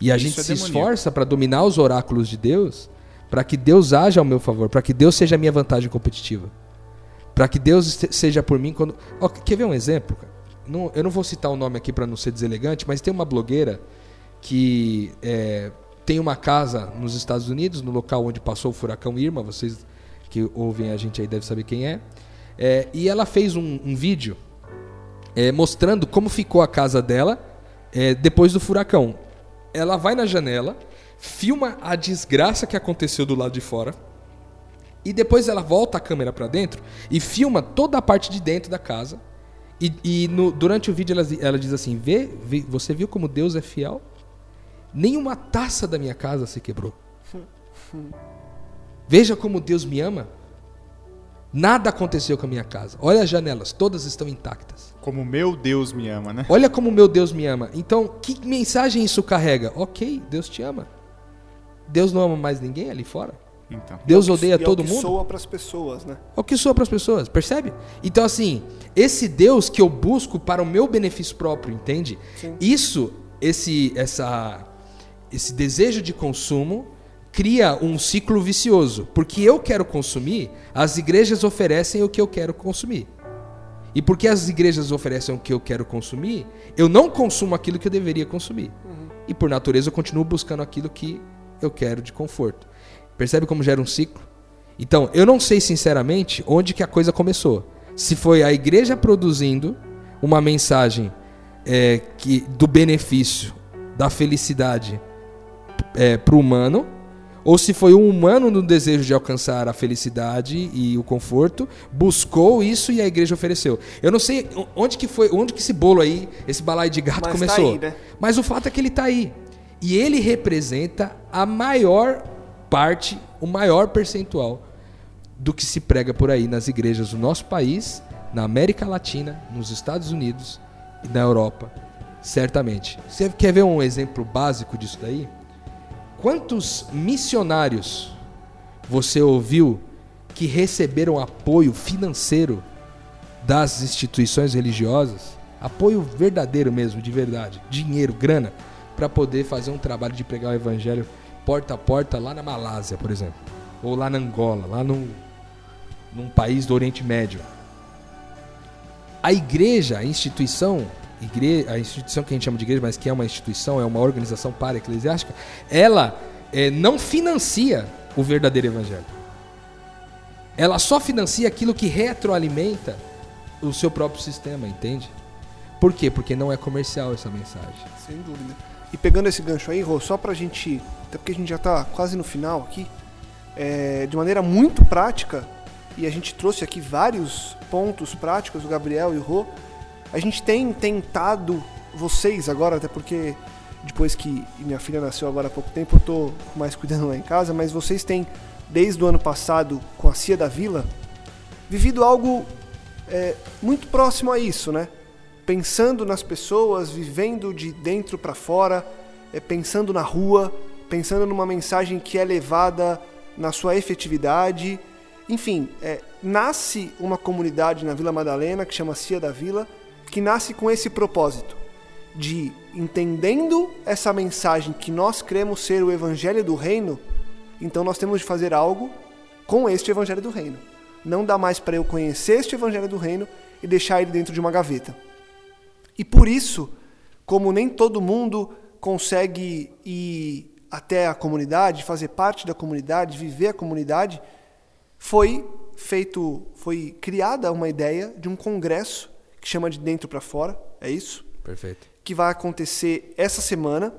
[0.00, 0.78] E a Isso gente é se demoníaco.
[0.78, 2.88] esforça para dominar os oráculos de Deus,
[3.30, 6.50] para que Deus haja ao meu favor, para que Deus seja a minha vantagem competitiva.
[7.34, 8.96] Para que Deus seja por mim quando.
[9.20, 10.16] Oh, quer ver um exemplo?
[10.66, 13.26] Não, eu não vou citar o nome aqui para não ser deselegante, mas tem uma
[13.26, 13.78] blogueira
[14.40, 15.70] que é,
[16.06, 19.42] tem uma casa nos Estados Unidos, no local onde passou o furacão Irma.
[19.42, 19.86] Vocês
[20.30, 22.00] que ouvem a gente aí devem saber quem é.
[22.58, 24.34] é e ela fez um, um vídeo
[25.34, 27.38] é, mostrando como ficou a casa dela
[27.92, 29.14] é, depois do furacão.
[29.74, 30.76] Ela vai na janela,
[31.18, 33.94] filma a desgraça que aconteceu do lado de fora.
[35.04, 38.70] E depois ela volta a câmera para dentro e filma toda a parte de dentro
[38.70, 39.20] da casa.
[39.80, 43.26] E, e no, durante o vídeo ela, ela diz assim: Vê, vê, você viu como
[43.26, 44.00] Deus é fiel?
[44.94, 46.94] Nenhuma taça da minha casa se quebrou.
[49.08, 50.28] Veja como Deus me ama.
[51.52, 52.96] Nada aconteceu com a minha casa.
[53.00, 54.71] Olha as janelas, todas estão intactas.
[55.02, 56.46] Como meu Deus me ama, né?
[56.48, 57.68] Olha como meu Deus me ama.
[57.74, 59.72] Então, que mensagem isso carrega?
[59.74, 60.86] Ok, Deus te ama.
[61.88, 63.34] Deus não ama mais ninguém ali fora.
[63.68, 63.98] Então.
[64.06, 64.92] Deus odeia todo mundo.
[64.92, 66.16] É o que soa para as pessoas, né?
[66.36, 67.72] É o que soa para as pessoas, percebe?
[68.02, 68.62] Então, assim,
[68.94, 72.16] esse Deus que eu busco para o meu benefício próprio, entende?
[72.36, 72.54] Sim.
[72.60, 74.64] Isso, esse, essa,
[75.32, 76.86] esse desejo de consumo
[77.32, 82.54] cria um ciclo vicioso, porque eu quero consumir, as igrejas oferecem o que eu quero
[82.54, 83.08] consumir.
[83.94, 87.86] E porque as igrejas oferecem o que eu quero consumir, eu não consumo aquilo que
[87.86, 88.70] eu deveria consumir.
[88.84, 89.08] Uhum.
[89.28, 91.20] E por natureza eu continuo buscando aquilo que
[91.60, 92.66] eu quero de conforto.
[93.16, 94.22] Percebe como gera um ciclo?
[94.78, 97.70] Então, eu não sei sinceramente onde que a coisa começou.
[97.94, 99.76] Se foi a igreja produzindo
[100.22, 101.12] uma mensagem
[101.66, 103.54] é, que, do benefício,
[103.96, 105.00] da felicidade
[105.94, 106.86] é, para o humano,
[107.44, 112.62] ou se foi o humano no desejo de alcançar a felicidade e o conforto, buscou
[112.62, 113.78] isso e a igreja ofereceu.
[114.02, 117.22] Eu não sei onde que foi, onde que esse bolo aí, esse balaio de gato
[117.22, 117.78] Mas começou.
[117.78, 117.94] Tá aí, né?
[118.20, 119.32] Mas o fato é que ele está aí.
[119.80, 122.22] E ele representa a maior
[122.70, 124.62] parte, o maior percentual
[125.36, 128.00] do que se prega por aí nas igrejas do nosso país,
[128.32, 130.60] na América Latina, nos Estados Unidos
[131.02, 131.70] e na Europa,
[132.20, 132.96] certamente.
[133.08, 135.28] Você quer ver um exemplo básico disso daí?
[136.22, 138.12] Quantos missionários
[138.88, 139.80] você ouviu
[140.32, 142.62] que receberam apoio financeiro
[143.42, 145.36] das instituições religiosas?
[145.60, 148.52] Apoio verdadeiro mesmo, de verdade, dinheiro, grana,
[148.94, 151.04] para poder fazer um trabalho de pregar o evangelho
[151.44, 153.34] porta a porta lá na Malásia, por exemplo,
[153.82, 155.08] ou lá na Angola, lá no,
[156.12, 157.40] num país do Oriente Médio.
[159.20, 160.86] A igreja, a instituição
[161.26, 163.84] igreja, a instituição que a gente chama de igreja, mas que é uma instituição, é
[163.84, 165.34] uma organização para-eclesiástica,
[165.70, 166.18] ela
[166.52, 169.04] é, não financia o verdadeiro evangelho.
[170.56, 172.96] Ela só financia aquilo que retroalimenta
[173.62, 175.10] o seu próprio sistema, entende?
[175.80, 176.10] Por quê?
[176.10, 177.72] Porque não é comercial essa mensagem.
[178.06, 178.54] Sem dúvida.
[178.92, 180.80] E pegando esse gancho aí, Rô, só pra gente.
[181.08, 182.86] Até porque a gente já tá quase no final aqui.
[183.56, 185.46] É, de maneira muito prática,
[185.96, 189.46] e a gente trouxe aqui vários pontos práticos, o Gabriel e o Rô,
[190.12, 191.62] a gente tem tentado,
[191.94, 193.34] vocês agora, até porque
[193.84, 197.22] depois que minha filha nasceu agora há pouco tempo, eu tô mais cuidando lá em
[197.22, 198.26] casa, mas vocês têm,
[198.68, 200.84] desde o ano passado, com a Cia da Vila,
[201.68, 202.44] vivido algo
[203.08, 204.88] é, muito próximo a isso, né?
[205.44, 208.86] Pensando nas pessoas, vivendo de dentro para fora,
[209.32, 210.52] é, pensando na rua,
[210.88, 213.00] pensando numa mensagem que é levada
[213.36, 214.78] na sua efetividade.
[215.28, 219.66] Enfim, é, nasce uma comunidade na Vila Madalena que chama Cia da Vila,
[220.12, 221.56] que nasce com esse propósito
[222.14, 227.00] de entendendo essa mensagem que nós cremos ser o evangelho do reino,
[227.58, 228.90] então nós temos de fazer algo
[229.46, 230.58] com este evangelho do reino.
[231.02, 233.26] Não dá mais para eu conhecer este evangelho do reino
[233.62, 234.94] e deixar ele dentro de uma gaveta.
[235.96, 236.70] E por isso,
[237.24, 243.54] como nem todo mundo consegue ir até a comunidade, fazer parte da comunidade, viver a
[243.54, 244.20] comunidade,
[244.98, 249.11] foi feito, foi criada uma ideia de um congresso
[249.42, 251.26] que chama de dentro para fora, é isso?
[251.42, 251.88] Perfeito.
[252.04, 253.92] Que vai acontecer essa semana,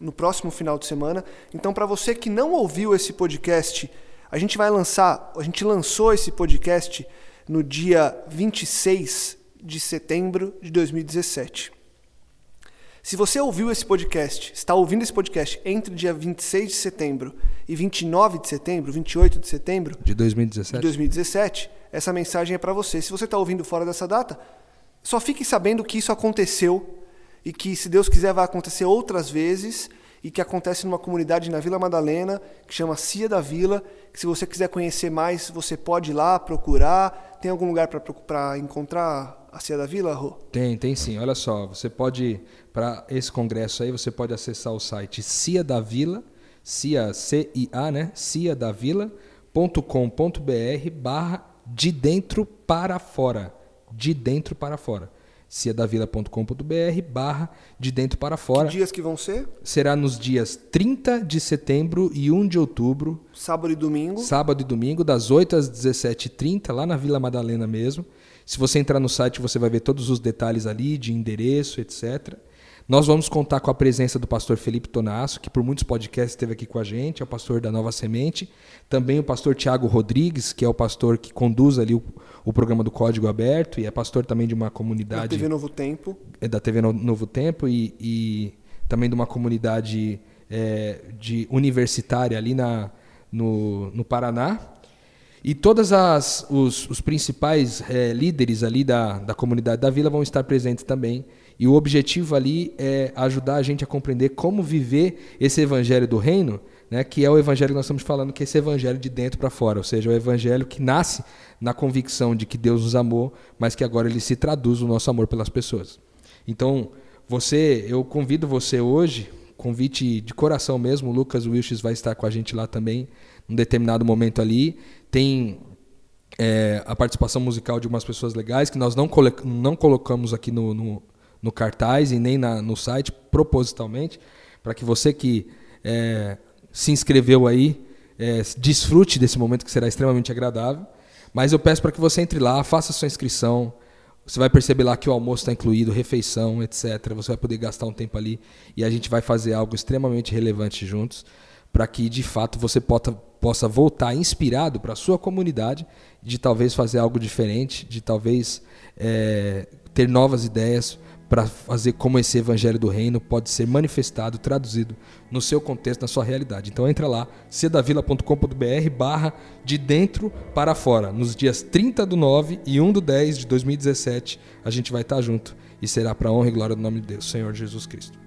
[0.00, 1.24] no próximo final de semana.
[1.54, 3.88] Então, para você que não ouviu esse podcast,
[4.28, 7.06] a gente vai lançar, a gente lançou esse podcast
[7.48, 11.72] no dia 26 de setembro de 2017.
[13.00, 17.34] Se você ouviu esse podcast, está ouvindo esse podcast entre dia 26 de setembro
[17.68, 22.72] e 29 de setembro, 28 de setembro de 2017, de 2017 essa mensagem é para
[22.72, 23.02] você.
[23.02, 24.38] Se você está ouvindo fora dessa data,
[25.02, 27.00] só fique sabendo que isso aconteceu
[27.44, 29.88] e que, se Deus quiser, vai acontecer outras vezes
[30.22, 33.82] e que acontece numa comunidade na Vila Madalena, que chama Cia da Vila,
[34.12, 37.38] que se você quiser conhecer mais, você pode ir lá procurar.
[37.40, 40.32] Tem algum lugar para encontrar a Cia da Vila, Rô?
[40.52, 41.18] Tem, tem sim.
[41.18, 42.38] Olha só, você pode,
[42.70, 46.22] para esse congresso aí, você pode acessar o site Cia da Vila,
[46.62, 48.12] Cia, C-I-A, né?
[48.14, 53.59] ciadavila.com.br barra de dentro para fora
[53.92, 55.10] de dentro para fora.
[55.48, 58.68] ciadavila.com.br barra de dentro para fora.
[58.68, 59.48] Que dias que vão ser?
[59.62, 63.20] Será nos dias 30 de setembro e 1 de outubro.
[63.34, 64.20] Sábado e domingo.
[64.20, 68.04] Sábado e domingo, das 8 às 17h30, lá na Vila Madalena mesmo.
[68.46, 72.34] Se você entrar no site, você vai ver todos os detalhes ali, de endereço, etc.
[72.90, 76.54] Nós vamos contar com a presença do pastor Felipe Tonasso, que por muitos podcasts esteve
[76.54, 78.50] aqui com a gente, é o pastor da Nova Semente.
[78.88, 82.02] Também o pastor Tiago Rodrigues, que é o pastor que conduz ali o,
[82.44, 85.22] o, programa do Código Aberto e é pastor também de uma comunidade.
[85.22, 86.18] Da TV Novo Tempo.
[86.40, 88.54] É da TV Novo Tempo e, e
[88.88, 90.18] também de uma comunidade
[90.50, 92.90] é, de universitária ali na,
[93.30, 94.58] no, no Paraná.
[95.44, 95.92] E todos
[96.50, 101.24] os, os principais é, líderes ali da, da comunidade da vila vão estar presentes também
[101.60, 106.16] e o objetivo ali é ajudar a gente a compreender como viver esse evangelho do
[106.16, 106.58] reino,
[106.90, 109.38] né, que é o evangelho que nós estamos falando, que é esse evangelho de dentro
[109.38, 111.22] para fora, ou seja, o evangelho que nasce
[111.60, 115.10] na convicção de que Deus nos amou, mas que agora ele se traduz no nosso
[115.10, 116.00] amor pelas pessoas.
[116.48, 116.92] Então,
[117.28, 121.10] você, eu convido você hoje, convite de coração mesmo.
[121.10, 123.06] O Lucas Wilches vai estar com a gente lá também,
[123.46, 124.78] num determinado momento ali.
[125.10, 125.60] Tem
[126.38, 129.10] é, a participação musical de umas pessoas legais que nós não,
[129.44, 131.02] não colocamos aqui no, no,
[131.42, 134.20] no, cartaz e nem na, no site propositalmente,
[134.62, 135.46] para que você que
[135.84, 136.36] é,
[136.72, 137.84] se inscreveu aí
[138.18, 140.86] é, desfrute desse momento que será extremamente agradável.
[141.32, 143.72] Mas eu peço para que você entre lá, faça sua inscrição.
[144.26, 147.14] Você vai perceber lá que o almoço está incluído, refeição, etc.
[147.14, 148.38] Você vai poder gastar um tempo ali
[148.76, 151.24] e a gente vai fazer algo extremamente relevante juntos
[151.72, 155.86] para que de fato você possa, possa voltar inspirado para a sua comunidade,
[156.22, 158.62] de talvez fazer algo diferente, de talvez
[158.96, 160.98] é, ter novas ideias
[161.30, 164.96] para fazer como esse evangelho do reino pode ser manifestado, traduzido
[165.30, 166.70] no seu contexto, na sua realidade.
[166.70, 169.32] Então entra lá, cedavila.com.br barra
[169.64, 171.12] de dentro para fora.
[171.12, 175.22] Nos dias 30 do 9 e 1 do 10 de 2017, a gente vai estar
[175.22, 178.18] junto e será para honra e glória do nome de Deus, Senhor Jesus Cristo.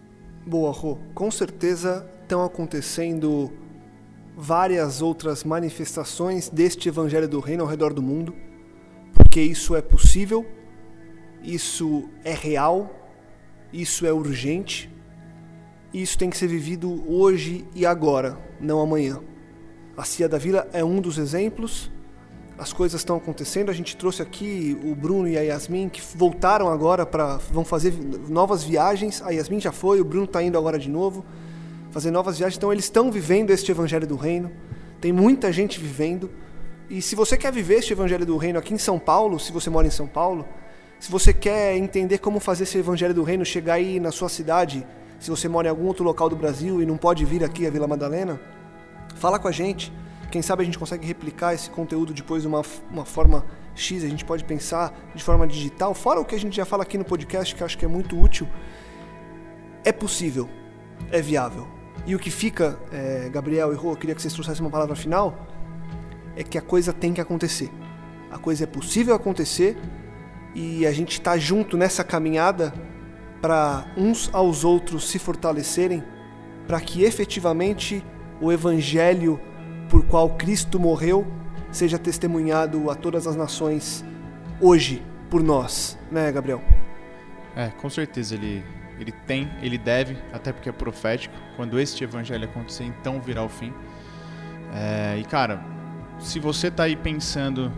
[0.48, 0.98] Boa, Rô.
[1.14, 3.52] Com certeza estão acontecendo
[4.38, 8.34] várias outras manifestações deste evangelho do reino ao redor do mundo,
[9.14, 10.46] porque isso é possível
[11.44, 12.90] isso é real,
[13.72, 14.90] isso é urgente,
[15.94, 19.20] isso tem que ser vivido hoje e agora, não amanhã.
[19.96, 21.92] A Cia da Vila é um dos exemplos.
[22.58, 23.70] As coisas estão acontecendo.
[23.70, 27.94] A gente trouxe aqui o Bruno e a Yasmin que voltaram agora para vão fazer
[28.28, 29.22] novas viagens.
[29.22, 31.24] A Yasmin já foi, o Bruno está indo agora de novo
[31.92, 32.58] fazer novas viagens.
[32.58, 34.52] Então eles estão vivendo este evangelho do reino.
[35.00, 36.32] Tem muita gente vivendo.
[36.90, 39.70] E se você quer viver este evangelho do reino aqui em São Paulo, se você
[39.70, 40.46] mora em São Paulo,
[41.04, 44.88] se você quer entender como fazer esse evangelho do reino chegar aí na sua cidade,
[45.20, 47.70] se você mora em algum outro local do Brasil e não pode vir aqui a
[47.70, 48.40] Vila Madalena,
[49.16, 49.92] fala com a gente.
[50.32, 53.46] Quem sabe a gente consegue replicar esse conteúdo depois de uma, uma forma
[53.76, 56.84] X, a gente pode pensar de forma digital, fora o que a gente já fala
[56.84, 58.48] aqui no podcast, que acho que é muito útil.
[59.84, 60.48] É possível,
[61.12, 61.68] é viável.
[62.06, 64.96] E o que fica, é, Gabriel e Rô, eu queria que vocês trouxessem uma palavra
[64.96, 65.50] final,
[66.34, 67.70] é que a coisa tem que acontecer.
[68.32, 69.78] A coisa é possível acontecer
[70.56, 72.74] e a gente está junto nessa caminhada
[73.42, 76.04] para uns aos outros se fortalecerem,
[76.68, 78.04] para que efetivamente
[78.40, 79.40] o evangelho
[79.90, 81.28] por qual Cristo morreu
[81.72, 84.06] seja testemunhado a todas as nações
[84.62, 86.62] hoje por nós, né, Gabriel?
[87.56, 88.64] É, com certeza ele
[89.00, 91.36] ele tem, ele deve, até porque é profético.
[91.56, 93.74] Quando este evangelho acontecer, então virá o fim.
[94.74, 95.64] É, e cara,
[96.20, 97.72] se você está aí pensando,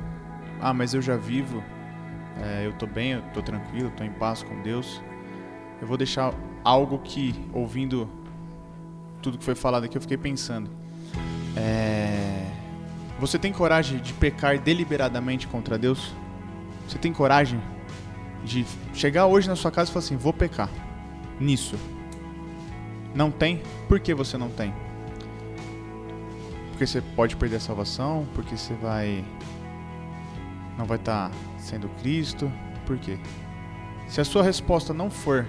[0.59, 1.63] ah, mas eu já vivo
[2.41, 5.01] é, eu estou bem, eu estou tranquilo, estou em paz com Deus.
[5.81, 6.33] Eu vou deixar
[6.63, 8.09] algo que, ouvindo
[9.21, 10.69] tudo que foi falado aqui, eu fiquei pensando.
[11.55, 12.45] É,
[13.19, 16.13] você tem coragem de pecar deliberadamente contra Deus?
[16.87, 17.61] Você tem coragem
[18.43, 20.69] de chegar hoje na sua casa e falar assim: vou pecar
[21.39, 21.75] nisso?
[23.13, 23.61] Não tem?
[23.87, 24.73] Por que você não tem?
[26.71, 28.27] Porque você pode perder a salvação?
[28.35, 29.23] Porque você vai.
[30.77, 32.51] Não vai estar tá sendo Cristo.
[32.85, 33.17] Por quê?
[34.07, 35.45] Se a sua resposta não for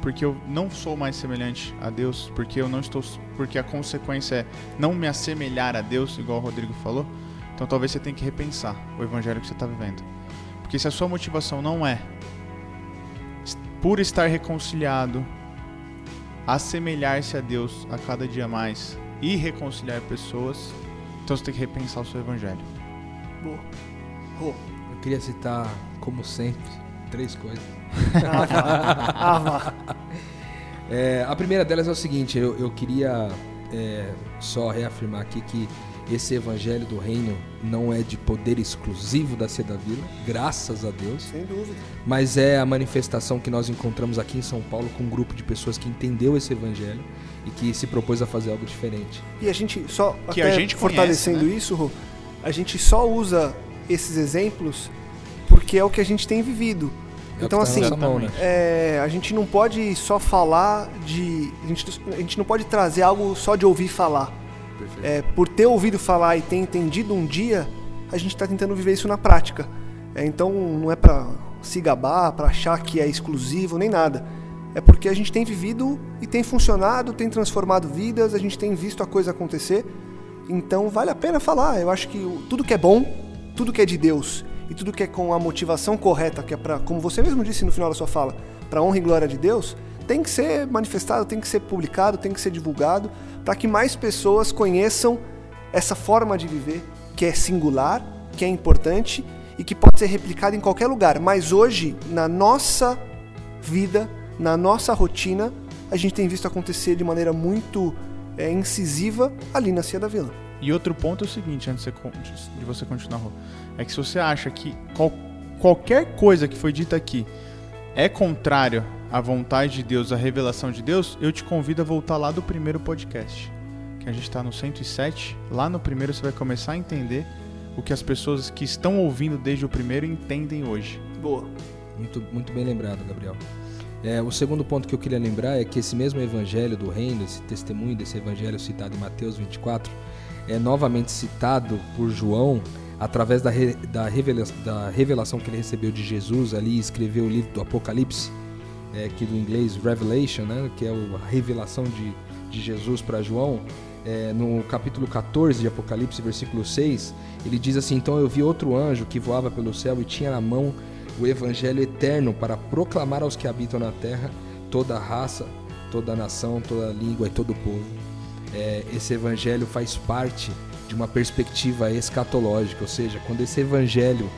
[0.00, 3.02] porque eu não sou mais semelhante a Deus, porque eu não estou,
[3.36, 4.46] porque a consequência é
[4.78, 7.04] não me assemelhar a Deus, igual o Rodrigo falou,
[7.52, 10.04] então talvez você tenha que repensar o evangelho que você está vivendo.
[10.62, 12.00] Porque se a sua motivação não é
[13.82, 15.26] por estar reconciliado,
[16.46, 20.72] assemelhar-se a Deus a cada dia mais e reconciliar pessoas,
[21.24, 22.60] então você tem que repensar o seu evangelho.
[23.42, 23.58] Boa.
[24.40, 24.75] Oh
[25.06, 26.68] queria citar, como sempre,
[27.12, 27.62] três coisas.
[28.14, 29.74] Ah, vá.
[30.90, 33.28] é, a primeira delas é o seguinte: eu, eu queria
[33.72, 35.68] é, só reafirmar aqui que
[36.10, 41.22] esse evangelho do reino não é de poder exclusivo da Seda Vila, graças a Deus.
[41.22, 41.78] Sem dúvida.
[42.04, 45.44] Mas é a manifestação que nós encontramos aqui em São Paulo com um grupo de
[45.44, 47.04] pessoas que entendeu esse evangelho
[47.44, 49.22] e que se propôs a fazer algo diferente.
[49.40, 51.58] E a gente só que a gente fortalecendo conhece, né?
[51.58, 51.92] isso,
[52.42, 53.54] a gente só usa
[53.88, 54.90] esses exemplos
[55.48, 56.92] porque é o que a gente tem vivido.
[57.40, 58.30] É então, tá assim, mão, né?
[58.38, 61.52] é, a gente não pode só falar de.
[61.64, 64.32] A gente, a gente não pode trazer algo só de ouvir falar.
[65.02, 67.66] É, por ter ouvido falar e ter entendido um dia,
[68.12, 69.68] a gente está tentando viver isso na prática.
[70.14, 71.26] É, então, não é para
[71.60, 74.24] se gabar, para achar que é exclusivo, nem nada.
[74.74, 78.74] É porque a gente tem vivido e tem funcionado, tem transformado vidas, a gente tem
[78.74, 79.84] visto a coisa acontecer.
[80.48, 81.80] Então, vale a pena falar.
[81.80, 82.18] Eu acho que
[82.48, 83.25] tudo que é bom,
[83.56, 86.56] tudo que é de Deus e tudo que é com a motivação correta, que é
[86.56, 88.36] para, como você mesmo disse no final da sua fala,
[88.68, 89.76] para honra e glória de Deus,
[90.06, 93.10] tem que ser manifestado, tem que ser publicado, tem que ser divulgado,
[93.44, 95.18] para que mais pessoas conheçam
[95.72, 96.84] essa forma de viver
[97.16, 98.04] que é singular,
[98.36, 99.24] que é importante
[99.58, 101.18] e que pode ser replicada em qualquer lugar.
[101.18, 102.98] Mas hoje, na nossa
[103.62, 105.52] vida, na nossa rotina,
[105.90, 107.94] a gente tem visto acontecer de maneira muito
[108.36, 110.45] é, incisiva ali na Cia da Vila.
[110.60, 113.30] E outro ponto é o seguinte, antes de você continuar, Rô,
[113.76, 115.12] é que se você acha que qual-
[115.60, 117.26] qualquer coisa que foi dita aqui
[117.94, 122.16] é contrário à vontade de Deus, à revelação de Deus, eu te convido a voltar
[122.16, 123.52] lá do primeiro podcast,
[124.00, 125.36] que a gente está no 107.
[125.50, 127.26] Lá no primeiro você vai começar a entender
[127.76, 131.00] o que as pessoas que estão ouvindo desde o primeiro entendem hoje.
[131.20, 131.46] Boa.
[131.98, 133.36] Muito, muito bem lembrado, Gabriel.
[134.04, 137.24] É, o segundo ponto que eu queria lembrar é que esse mesmo evangelho do reino,
[137.24, 139.90] esse testemunho desse evangelho citado em Mateus 24,
[140.48, 142.60] é novamente citado por João
[142.98, 147.28] através da, re- da, revela- da revelação que ele recebeu de Jesus ali, escreveu o
[147.28, 148.30] livro do Apocalipse,
[148.94, 152.14] é, que do inglês Revelation, né, que é a revelação de,
[152.50, 153.60] de Jesus para João.
[154.04, 157.12] É, no capítulo 14 de Apocalipse, versículo 6,
[157.44, 160.40] ele diz assim: Então eu vi outro anjo que voava pelo céu e tinha na
[160.40, 160.72] mão
[161.18, 164.30] o evangelho eterno para proclamar aos que habitam na terra
[164.70, 165.44] toda a raça,
[165.90, 167.84] toda nação, toda língua e todo o povo.
[168.54, 170.50] É, esse evangelho faz parte
[170.88, 174.30] de uma perspectiva escatológica, ou seja, quando esse evangelho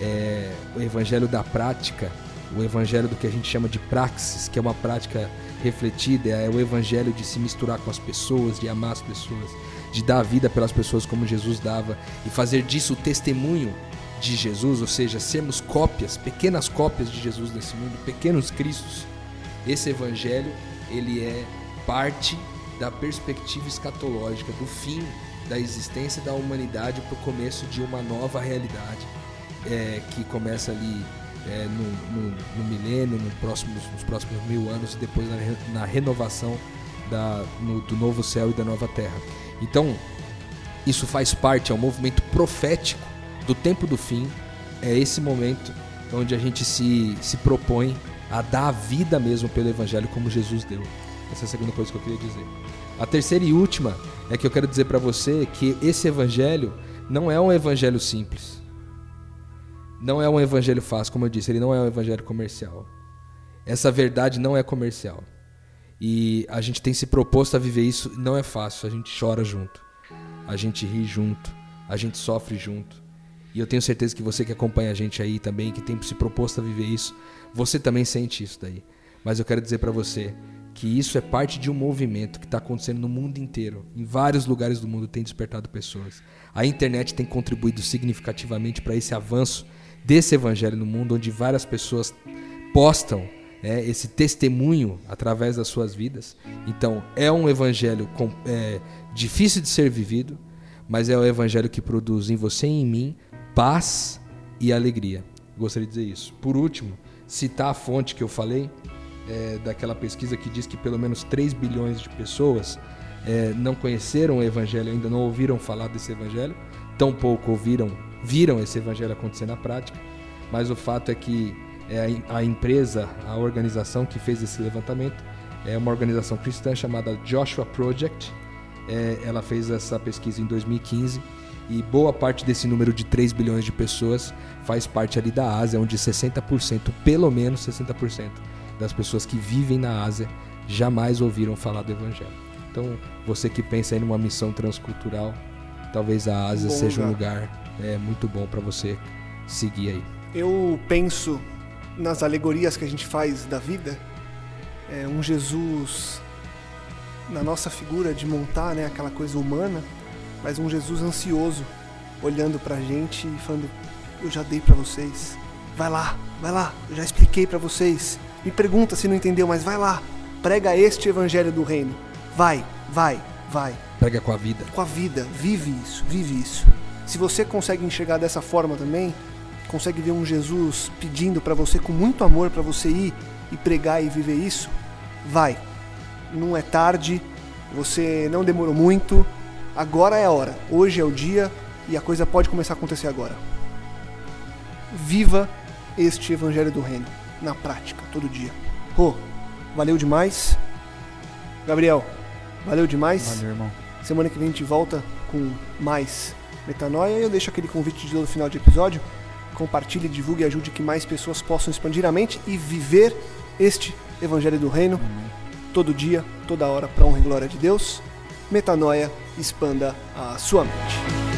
[0.00, 2.10] é o evangelho da prática,
[2.56, 5.28] o evangelho do que a gente chama de praxis, que é uma prática
[5.62, 9.50] refletida, é o evangelho de se misturar com as pessoas, de amar as pessoas,
[9.92, 13.74] de dar a vida pelas pessoas como Jesus dava e fazer disso o testemunho
[14.20, 19.06] de Jesus, ou seja, sermos cópias, pequenas cópias de Jesus nesse mundo, pequenos cristos.
[19.66, 20.50] Esse evangelho,
[20.90, 21.44] ele é
[21.86, 22.38] parte
[22.78, 25.02] da perspectiva escatológica, do fim
[25.48, 29.06] da existência da humanidade para o começo de uma nova realidade
[29.66, 31.04] é, que começa ali
[31.46, 35.86] é, no, no- no milênio, no próximos, nos próximos mil anos e depois na, na
[35.86, 36.56] renovação
[37.10, 39.16] da, no- do novo céu e da nova terra.
[39.62, 39.96] Então,
[40.86, 43.00] isso faz parte, é um movimento profético
[43.46, 44.28] do tempo do fim.
[44.82, 45.72] É esse momento
[46.12, 47.96] onde a gente se, se propõe
[48.30, 50.82] a dar a vida mesmo pelo Evangelho como Jesus deu.
[51.32, 52.46] Essa é a segunda coisa que eu queria dizer.
[52.98, 53.96] A terceira e última
[54.28, 56.74] é que eu quero dizer para você que esse Evangelho
[57.08, 58.60] não é um Evangelho simples.
[60.00, 62.86] Não é um Evangelho fácil, como eu disse, ele não é um Evangelho comercial.
[63.64, 65.22] Essa verdade não é comercial.
[66.00, 69.44] E a gente tem se proposto a viver isso, não é fácil, a gente chora
[69.44, 69.80] junto,
[70.46, 71.52] a gente ri junto,
[71.88, 73.02] a gente sofre junto.
[73.54, 76.14] E eu tenho certeza que você que acompanha a gente aí também, que tem se
[76.14, 77.16] proposto a viver isso,
[77.54, 78.84] você também sente isso daí.
[79.24, 80.34] Mas eu quero dizer pra você
[80.78, 83.84] que isso é parte de um movimento que está acontecendo no mundo inteiro.
[83.96, 86.22] Em vários lugares do mundo tem despertado pessoas.
[86.54, 89.66] A internet tem contribuído significativamente para esse avanço
[90.04, 92.14] desse evangelho no mundo, onde várias pessoas
[92.72, 93.28] postam
[93.60, 96.36] é, esse testemunho através das suas vidas.
[96.64, 98.80] Então, é um evangelho com- é,
[99.12, 100.38] difícil de ser vivido,
[100.88, 103.16] mas é o evangelho que produz em você e em mim
[103.52, 104.20] paz
[104.60, 105.24] e alegria.
[105.58, 106.32] Gostaria de dizer isso.
[106.34, 108.70] Por último, citar a fonte que eu falei,
[109.28, 112.78] é, daquela pesquisa que diz que pelo menos 3 bilhões de pessoas
[113.26, 116.54] é, não conheceram o evangelho, ainda não ouviram falar desse evangelho,
[116.96, 117.90] tampouco ouviram,
[118.24, 119.98] viram esse evangelho acontecer na prática,
[120.50, 121.54] mas o fato é que
[121.90, 125.24] é a empresa, a organização que fez esse levantamento
[125.66, 128.32] é uma organização cristã chamada Joshua Project.
[128.88, 131.20] É, ela fez essa pesquisa em 2015
[131.68, 134.32] e boa parte desse número de 3 bilhões de pessoas
[134.64, 138.30] faz parte ali da Ásia, onde 60%, pelo menos 60%
[138.78, 140.28] das pessoas que vivem na Ásia
[140.66, 142.32] jamais ouviram falar do Evangelho.
[142.70, 145.34] Então, você que pensa em uma missão transcultural,
[145.92, 147.40] talvez a Ásia Bom seja um lugar.
[147.40, 148.98] lugar é, muito bom para você
[149.46, 150.04] seguir aí.
[150.34, 151.40] Eu penso
[151.96, 153.98] nas alegorias que a gente faz da vida,
[154.90, 156.20] é, um Jesus
[157.28, 159.82] na nossa figura de montar né, aquela coisa humana,
[160.42, 161.64] mas um Jesus ansioso,
[162.22, 163.68] olhando pra gente e falando:
[164.22, 165.36] Eu já dei pra vocês,
[165.76, 168.18] vai lá, vai lá, eu já expliquei pra vocês.
[168.44, 170.02] Me pergunta se não entendeu, mas vai lá,
[170.42, 171.94] prega este evangelho do reino.
[172.36, 173.20] Vai, vai,
[173.50, 174.64] vai Prega com a vida.
[174.72, 176.66] com a vida, vive isso, vive isso.
[177.04, 179.12] Se você consegue enxergar dessa forma também,
[179.66, 183.14] consegue ver um Jesus pedindo pra você com muito amor pra você ir
[183.50, 184.70] e pregar e viver isso,
[185.26, 185.58] vai.
[186.32, 187.20] Não é tarde,
[187.74, 189.26] você não demorou muito,
[189.74, 190.56] agora é a hora.
[190.70, 191.50] Hoje é o dia
[191.88, 193.36] e a coisa pode começar a acontecer agora.
[194.92, 195.48] Viva
[195.96, 198.50] este evangelho do reino na prática, todo dia.
[198.96, 199.14] Rô,
[199.76, 200.58] valeu demais.
[201.66, 202.04] Gabriel,
[202.66, 203.36] valeu demais.
[203.36, 203.70] Valeu, irmão.
[204.02, 206.34] Semana que vem a gente volta com mais
[206.68, 209.00] metanoia eu deixo aquele convite de no final de episódio.
[209.54, 213.16] Compartilhe, divulgue e ajude que mais pessoas possam expandir a mente e viver
[213.58, 215.00] este Evangelho do Reino
[215.72, 218.02] todo dia, toda hora, para honra e glória de Deus.
[218.50, 221.37] Metanoia, expanda a sua mente.